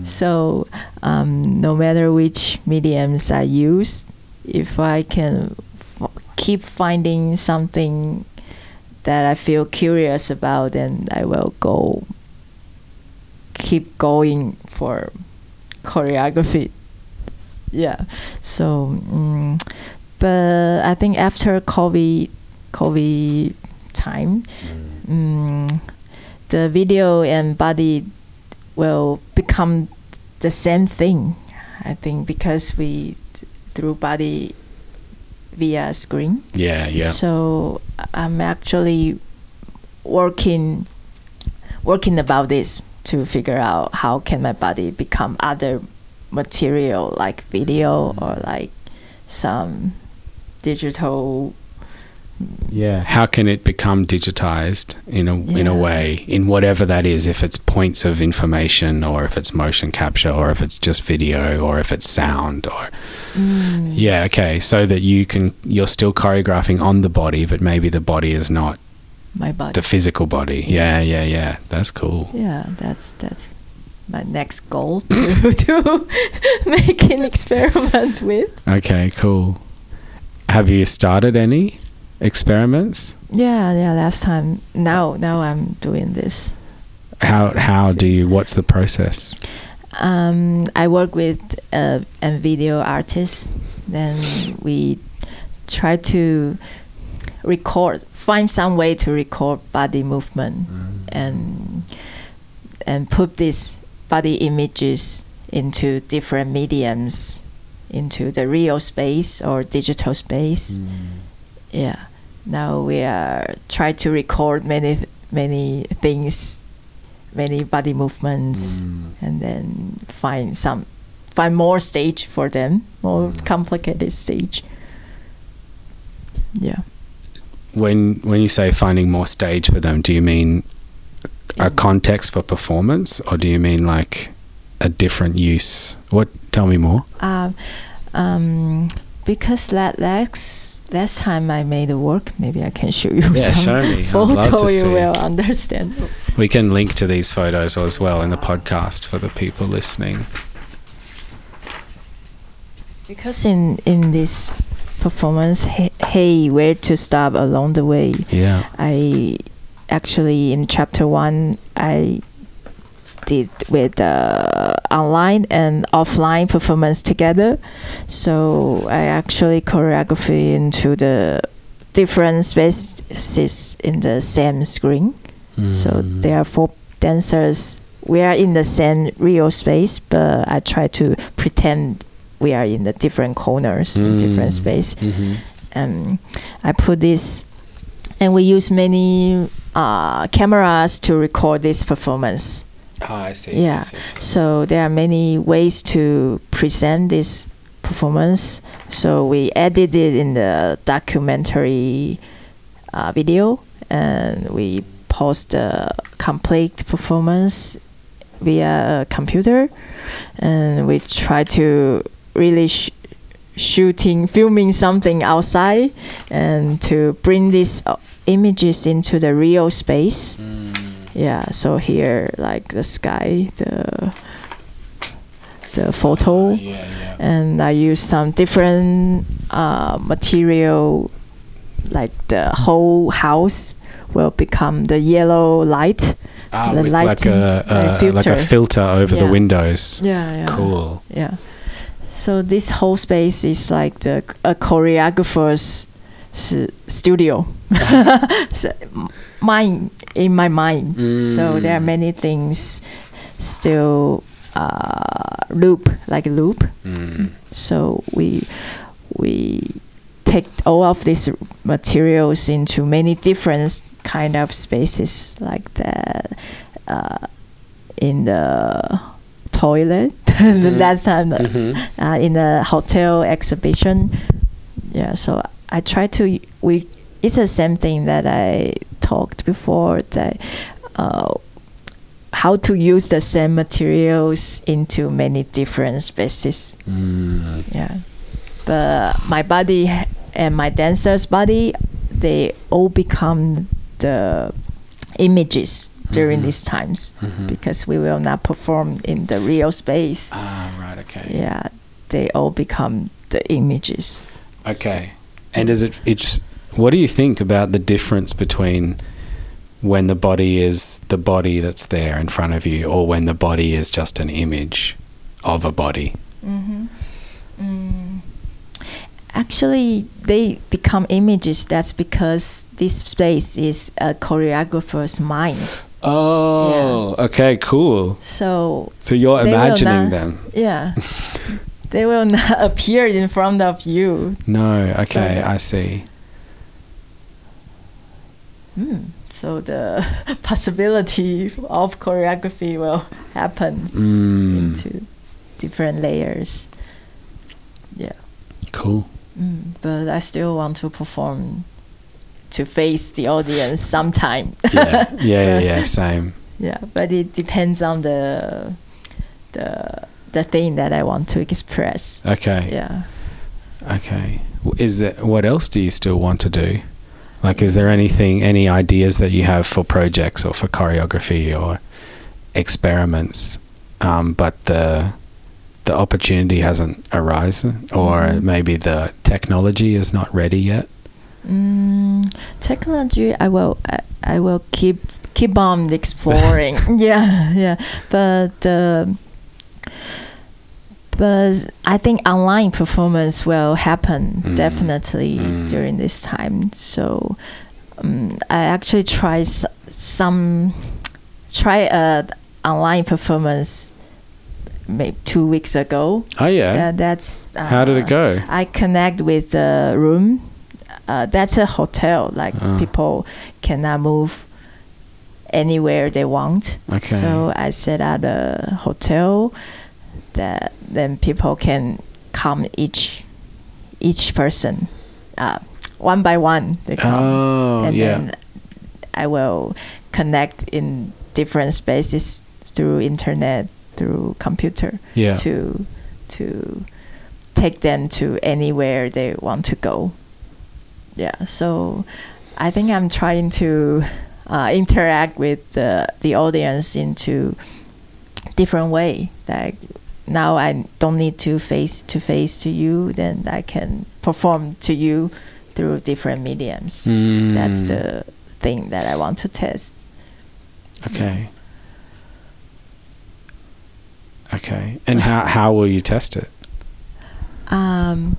[0.04, 0.66] So,
[1.02, 4.04] um, no matter which mediums I use,
[4.44, 5.54] if I can
[6.48, 8.24] keep finding something
[9.04, 12.04] that I feel curious about, then I will go.
[13.52, 15.12] Keep going for
[15.84, 16.70] choreography.
[17.70, 18.08] Yeah.
[18.40, 19.60] So, mm,
[20.18, 22.30] but I think after COVID,
[22.72, 23.52] COVID
[23.92, 24.44] time,
[25.04, 25.68] mm,
[26.48, 28.06] the video and body
[28.74, 29.88] will become
[30.40, 31.36] the same thing.
[31.84, 33.16] I think because we
[33.74, 34.54] through body
[35.52, 36.42] via screen.
[36.54, 37.80] yeah yeah So
[38.14, 39.18] I'm actually
[40.04, 40.86] working
[41.84, 45.80] working about this to figure out how can my body become other
[46.30, 48.70] material like video or like
[49.26, 49.92] some
[50.62, 51.54] digital
[52.70, 57.26] Yeah, how can it become digitized in a in a way in whatever that is
[57.26, 61.58] if it's points of information or if it's motion capture or if it's just video
[61.58, 62.90] or if it's sound or
[63.34, 64.60] Mm, yeah okay.
[64.60, 68.48] So that you can you're still choreographing on the body but maybe the body is
[68.50, 68.78] not
[69.34, 69.72] my body.
[69.72, 70.64] the physical body.
[70.68, 71.56] Yeah yeah yeah.
[71.70, 72.30] That's cool.
[72.32, 73.54] Yeah, that's that's
[74.08, 76.08] my next goal to to
[76.66, 78.50] make an experiment with.
[78.68, 79.58] okay cool.
[80.48, 81.78] Have you started any
[82.20, 83.92] experiments Yeah, yeah.
[83.92, 86.56] Last time, now now I'm doing this.
[87.20, 89.34] how how do you what's the process
[89.98, 91.40] Um, I work with
[91.72, 93.48] uh, a video artist.
[93.88, 94.16] Then
[94.62, 94.98] we
[95.66, 96.56] try to
[97.42, 100.68] record, find some way to record body movement
[101.08, 101.84] and
[102.86, 107.42] and put these body images into different mediums,
[107.90, 110.78] into the real space or digital space.
[111.72, 112.07] Yeah.
[112.50, 114.98] Now we are try to record many
[115.30, 116.56] many things,
[117.34, 118.80] many body movements
[119.20, 120.86] and then find some
[121.30, 123.44] find more stage for them more Mm.
[123.44, 124.64] complicated stage.
[126.54, 126.80] Yeah.
[127.74, 130.62] When when you say finding more stage for them do you mean
[131.58, 134.30] a context for performance or do you mean like
[134.80, 135.96] a different use?
[136.10, 137.04] What tell me more.
[137.20, 137.54] Um,
[138.14, 138.88] um,
[139.28, 142.32] because that last last time I made a work.
[142.38, 144.00] Maybe I can show you Yeah, some show me.
[144.00, 144.88] I'd photo love to you see.
[144.88, 145.92] will understand.
[146.38, 150.24] We can link to these photos as well in the podcast for the people listening.
[153.06, 154.48] Because in in this
[155.00, 158.14] performance hey, hey where to stop along the way.
[158.30, 158.64] Yeah.
[158.78, 159.36] I
[159.90, 162.22] actually in chapter one I
[163.28, 167.58] did with uh, online and offline performance together.
[168.06, 171.40] So I actually choreography into the
[171.92, 175.12] different spaces in the same screen.
[175.72, 176.22] So Mm.
[176.22, 176.70] there are four
[177.00, 177.80] dancers.
[178.06, 182.04] We are in the same real space, but I try to pretend
[182.38, 184.60] we are in the different corners, in different Mm.
[184.62, 184.94] space.
[184.94, 185.36] Mhm.
[185.72, 186.18] And
[186.62, 187.42] I put this,
[188.20, 192.64] and we use many uh, cameras to record this performance.
[193.02, 193.52] Oh, I see.
[193.52, 193.76] Yeah.
[193.76, 194.24] Yes, yes, yes.
[194.24, 197.46] So there are many ways to present this
[197.82, 198.60] performance.
[198.90, 202.18] So we edited it in the documentary
[202.92, 207.78] uh, video, and we post the complete performance
[208.40, 209.68] via a computer,
[210.38, 212.02] and we try to
[212.34, 212.90] really sh-
[213.56, 215.92] shooting, filming something outside,
[216.30, 217.96] and to bring these uh,
[218.26, 220.77] images into the real space Mm.
[221.18, 224.12] Yeah so here like the sky the
[225.74, 227.16] the photo Oh, yeah, yeah.
[227.18, 231.10] and i use some different uh, material
[231.90, 233.76] like the whole house
[234.14, 236.14] will become the yellow light
[236.52, 238.36] Ah, the with like lighting, a, uh, a like a filter.
[238.36, 240.00] filter over the windows.
[240.02, 241.02] yeah yeah Cool.
[241.10, 241.36] yeah
[242.08, 245.86] so this whole space is like the a choreographer's
[246.32, 247.44] s- studio
[248.52, 248.72] so,
[249.40, 250.94] m- mine in my mind
[251.34, 251.84] so there are Mm.
[251.84, 252.80] many things
[253.38, 254.22] still
[254.54, 257.30] uh, loop like a loop Mm.
[257.52, 258.42] so we
[259.16, 259.60] we
[260.24, 261.30] take all of these
[261.64, 266.32] materials into many different kind of spaces like that
[266.88, 267.18] uh,
[267.96, 269.00] in the
[269.52, 270.78] toilet the Mhm.
[270.78, 271.76] last time Mhm.
[271.98, 274.10] uh, in the hotel exhibition.
[274.92, 276.86] Yeah, so I try to we.
[277.22, 280.40] It's the same thing that I talked before that
[280.96, 281.34] uh,
[282.32, 286.76] how to use the same materials into many different spaces.
[286.88, 287.64] Mm.
[287.74, 287.96] Yeah,
[288.66, 289.90] but my body
[290.34, 291.74] and my dancer's body,
[292.12, 294.52] they all become the
[295.18, 296.44] images during Mhm.
[296.44, 297.46] these times Mhm.
[297.48, 300.98] because we will not perform in the real space Ah, right.
[300.98, 301.26] Okay.
[301.28, 301.62] yeah
[302.08, 304.26] they all become the images
[304.64, 305.10] Okay.
[305.54, 306.40] And is it it's
[306.76, 308.96] what do you think about the difference between
[309.80, 313.34] when the body is the body that's there in front of you or when the
[313.34, 314.96] body is just an image
[315.44, 316.14] of a body?
[316.44, 316.86] mm-hmm.
[317.60, 318.18] mm.
[319.34, 328.18] actually they become images that's because this space is a choreographer's mind Oh, okay, cool.
[328.20, 330.38] so So you're imagining not- them.
[330.54, 330.94] yeah
[331.90, 336.04] they will not appear in front of you No, okay, So- I see.
[338.78, 339.04] Mm.
[339.30, 340.04] so the
[340.42, 343.04] possibility of choreography will
[343.34, 345.02] happen Mm, into
[345.58, 346.68] different layers
[347.96, 348.12] yeah
[348.72, 349.04] cool.
[349.40, 351.64] Mm, but I still want to perform
[352.50, 354.54] to face the audience sometime.
[354.72, 356.32] Yeah, yeah, yeah, yeah, same.
[356.58, 358.72] yeah, but it depends on the
[359.52, 362.22] the the thing that I want to express.
[362.26, 362.68] Okay.
[362.72, 363.02] Yeah.
[363.90, 364.40] Okay.
[364.76, 366.80] Is that what else do you still want to do?
[367.42, 371.78] Like, is there anything, any ideas that you have for projects or for choreography or
[372.54, 373.58] experiments,
[374.00, 375.12] um, but the
[375.84, 378.42] the opportunity hasn't arisen, or Mhm.
[378.42, 380.86] maybe the technology is not ready yet?
[381.50, 382.28] Mm,
[382.60, 384.98] technology, I will I, I will keep
[385.34, 386.76] keep on exploring.
[386.98, 387.76] yeah, yeah,
[388.10, 388.66] but.
[388.66, 389.06] Uh,
[391.18, 394.56] but I think online performance will happen Mm.
[394.56, 395.68] definitely Mm.
[395.68, 396.70] during this time.
[396.72, 397.36] So
[397.98, 400.72] um, I actually try s- some
[401.52, 402.24] try a
[402.64, 403.90] online performance
[404.86, 406.24] maybe two weeks ago.
[406.38, 406.72] Oh yeah.
[406.72, 408.38] That, that's uh, How did it go?
[408.48, 410.40] I connect with the room.
[411.08, 412.30] Uh, that's a hotel.
[412.34, 412.78] Like Ah.
[412.78, 413.26] people
[413.60, 414.46] cannot move
[415.52, 416.78] anywhere they want.
[416.92, 417.16] Okay.
[417.16, 419.52] So I set out a hotel
[420.34, 421.98] that then people can
[422.32, 423.24] come each
[424.00, 424.88] each person
[425.36, 425.58] uh,
[425.98, 426.78] one by one.
[426.86, 428.06] They come Oh and yeah.
[428.06, 428.36] then
[429.14, 429.74] I will
[430.12, 435.34] connect in different spaces through internet, through computer yeah.
[435.36, 435.84] to
[436.28, 436.84] to
[437.54, 440.12] take them to anywhere they want to go.
[441.16, 442.04] Yeah, so
[442.56, 444.04] I think I'm trying to
[444.46, 447.56] uh, interact with the the audience into
[448.56, 449.30] different way.
[449.48, 449.76] Like
[450.30, 454.92] now I don't need to face to face to you, then I can perform to
[454.94, 455.30] you
[455.74, 457.04] through different mediums.
[457.04, 457.88] That's Mm.
[457.88, 458.24] the
[458.60, 459.92] thing that I want to test.
[461.06, 461.48] Okay.
[464.54, 464.98] Okay.
[465.06, 466.48] And how how will you test it?
[467.70, 468.36] Um,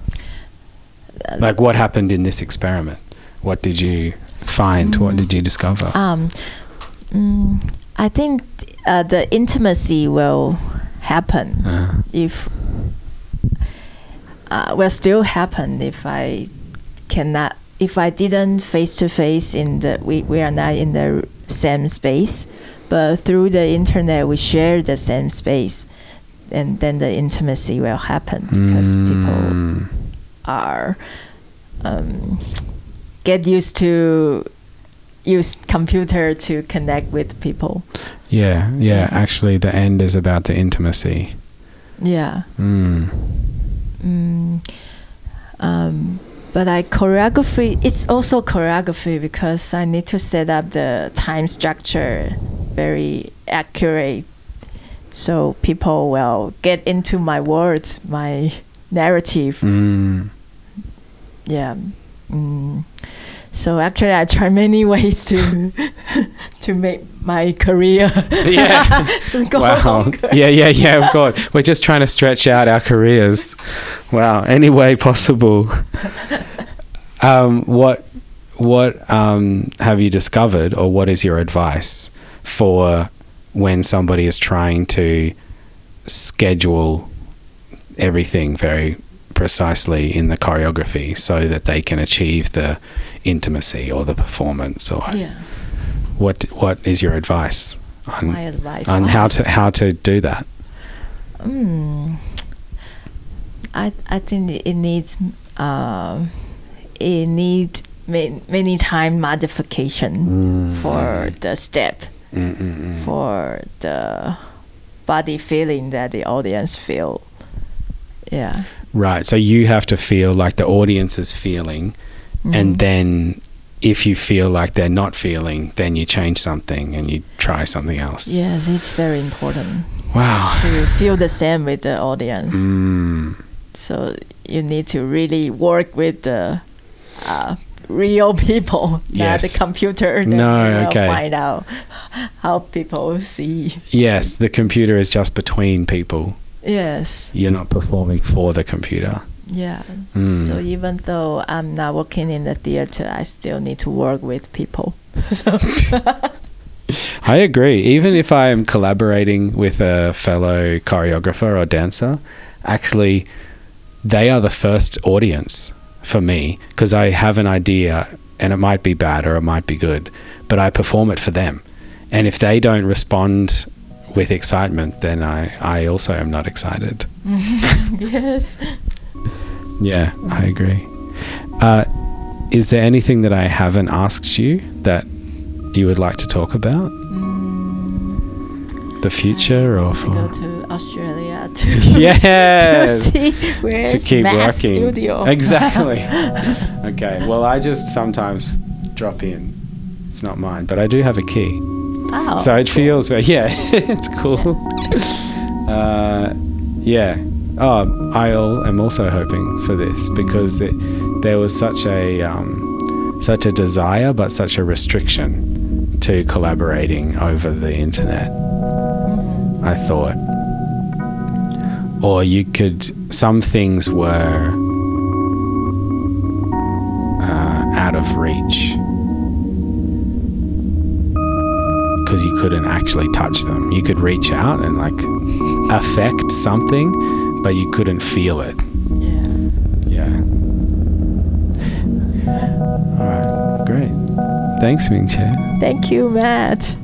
[1.40, 2.98] Like what happened in this experiment?
[3.42, 4.96] What did you find?
[4.96, 5.92] What did you discover?
[5.96, 6.30] um,
[7.14, 7.60] mm,
[7.98, 8.42] I think
[8.88, 10.58] uh, the intimacy will
[11.14, 12.34] happen Uh, if
[14.52, 16.48] uh, will still happen if I
[17.08, 21.28] cannot if I didn't face to face in the we, we are not in the
[21.48, 22.48] same space
[22.90, 25.86] but through the internet we share the same space
[26.52, 29.88] and then the intimacy will happen because people mm,
[30.46, 30.98] are
[31.84, 32.40] um,
[33.24, 34.44] get used to
[35.26, 37.84] use computer to connect with people
[38.30, 39.08] yeah, yeah.
[39.12, 41.36] Actually, the end is about the intimacy.
[42.02, 43.10] yeah Mm.
[44.04, 44.62] Mm,
[45.60, 46.20] um,
[46.54, 47.84] but I choreography.
[47.84, 52.32] It's also choreography because I need to set up the time structure
[52.74, 54.24] very accurate,
[55.12, 58.54] so people will get into my words, my
[58.92, 59.60] narrative.
[59.62, 60.30] Mm.
[61.46, 61.76] Yeah.
[62.32, 62.86] Mm.
[63.52, 65.72] So actually, I try many ways to
[66.62, 69.08] to make my career Yeah.
[69.50, 69.84] go wow.
[69.86, 70.30] longer.
[70.32, 71.54] Yeah, yeah, yeah, of course.
[71.54, 73.56] We're just trying to stretch out our careers.
[74.12, 74.44] Wow.
[74.44, 75.70] Any way possible.
[77.22, 78.06] Um, what
[78.56, 82.12] what um, have you discovered or what is your advice
[82.44, 83.10] for
[83.54, 85.34] when somebody is trying to
[86.06, 87.10] schedule
[87.98, 88.98] everything very
[89.40, 92.78] precisely in the choreography so that they can achieve the
[93.24, 95.32] intimacy or the performance or Yeah.
[96.18, 100.46] what what is your advice on My advice on how to how to do that.
[101.40, 102.18] Mm.
[103.74, 105.18] I I think it needs
[105.58, 106.30] um,
[107.00, 111.96] it needs many, many time modification for the step
[112.36, 113.06] Mm, mm, mm.
[113.06, 114.38] for the
[115.08, 117.22] body feeling that the audience feel.
[118.32, 118.64] Yeah.
[118.94, 119.26] Right.
[119.26, 121.94] So you have to feel like the audience is feeling,
[122.46, 122.56] Mhm.
[122.56, 123.42] and then
[123.82, 128.00] if you feel like they're not feeling, then you change something and you try something
[128.00, 128.28] else.
[128.28, 129.86] yes, it's very important
[130.16, 130.52] Wow.
[130.62, 132.54] to feel the same with the audience.
[132.56, 133.36] Mm.
[133.74, 134.16] So
[134.48, 136.60] you need to really work with the
[137.28, 137.56] uh,
[137.88, 140.24] real people, not the computer.
[140.26, 141.08] Then No, okay.
[141.08, 141.66] Find out
[142.42, 143.76] how people see.
[143.92, 146.36] Yes, the computer is just between people.
[146.64, 147.32] Yes.
[147.34, 149.22] You're not performing for the computer.
[149.48, 149.84] Yeah.
[150.14, 150.48] Mm.
[150.48, 154.52] So even though I'm not working in the theater, I still need to work with
[154.54, 154.94] people.
[155.32, 155.58] so
[157.24, 157.82] I agree.
[157.82, 162.20] Even if I am collaborating with a fellow choreographer or dancer,
[162.64, 163.26] actually,
[164.04, 168.08] they are the first audience for me because I have an idea
[168.40, 170.10] and it might be bad or it might be good,
[170.48, 171.62] but I perform it for them.
[172.12, 173.72] And if they don't respond
[174.16, 177.06] with excitement, then I, I also am not excited.
[178.00, 178.58] yes.
[179.82, 180.86] Yeah, I agree.
[181.62, 181.86] Uh,
[182.52, 185.06] is there anything that I haven't asked you that
[185.74, 186.90] you would like to talk about?
[189.02, 193.32] The future or To go for to Australia to, yes to see
[193.62, 195.24] where's to keep Matt's working studio.
[195.24, 196.04] exactly.
[196.84, 198.58] okay, well I just sometimes
[198.96, 199.54] drop in.
[200.10, 201.50] It's not mine, but I do have a key,
[202.12, 202.76] Oh, so it cool.
[202.76, 204.38] feels very yeah, it's cool.
[205.70, 206.34] uh,
[206.82, 207.18] yeah.
[207.62, 208.30] Oh, I
[208.68, 210.74] am also hoping for this because it,
[211.22, 217.52] there was such a um, such a desire, but such a restriction to collaborating over
[217.52, 218.32] the internet.
[219.62, 220.16] I thought,
[222.04, 223.14] or you could.
[223.14, 224.54] Some things were
[227.22, 228.74] uh, out of reach
[232.10, 233.72] because you couldn't actually touch them.
[233.72, 235.00] You could reach out and like
[235.72, 238.56] affect something, but you couldn't feel it.
[238.96, 239.28] Yeah.
[239.86, 240.24] Yeah.
[242.98, 243.64] All right.
[243.68, 243.92] Great.
[244.60, 245.36] Thanks, Ming Che.
[245.60, 246.76] Thank you, Matt.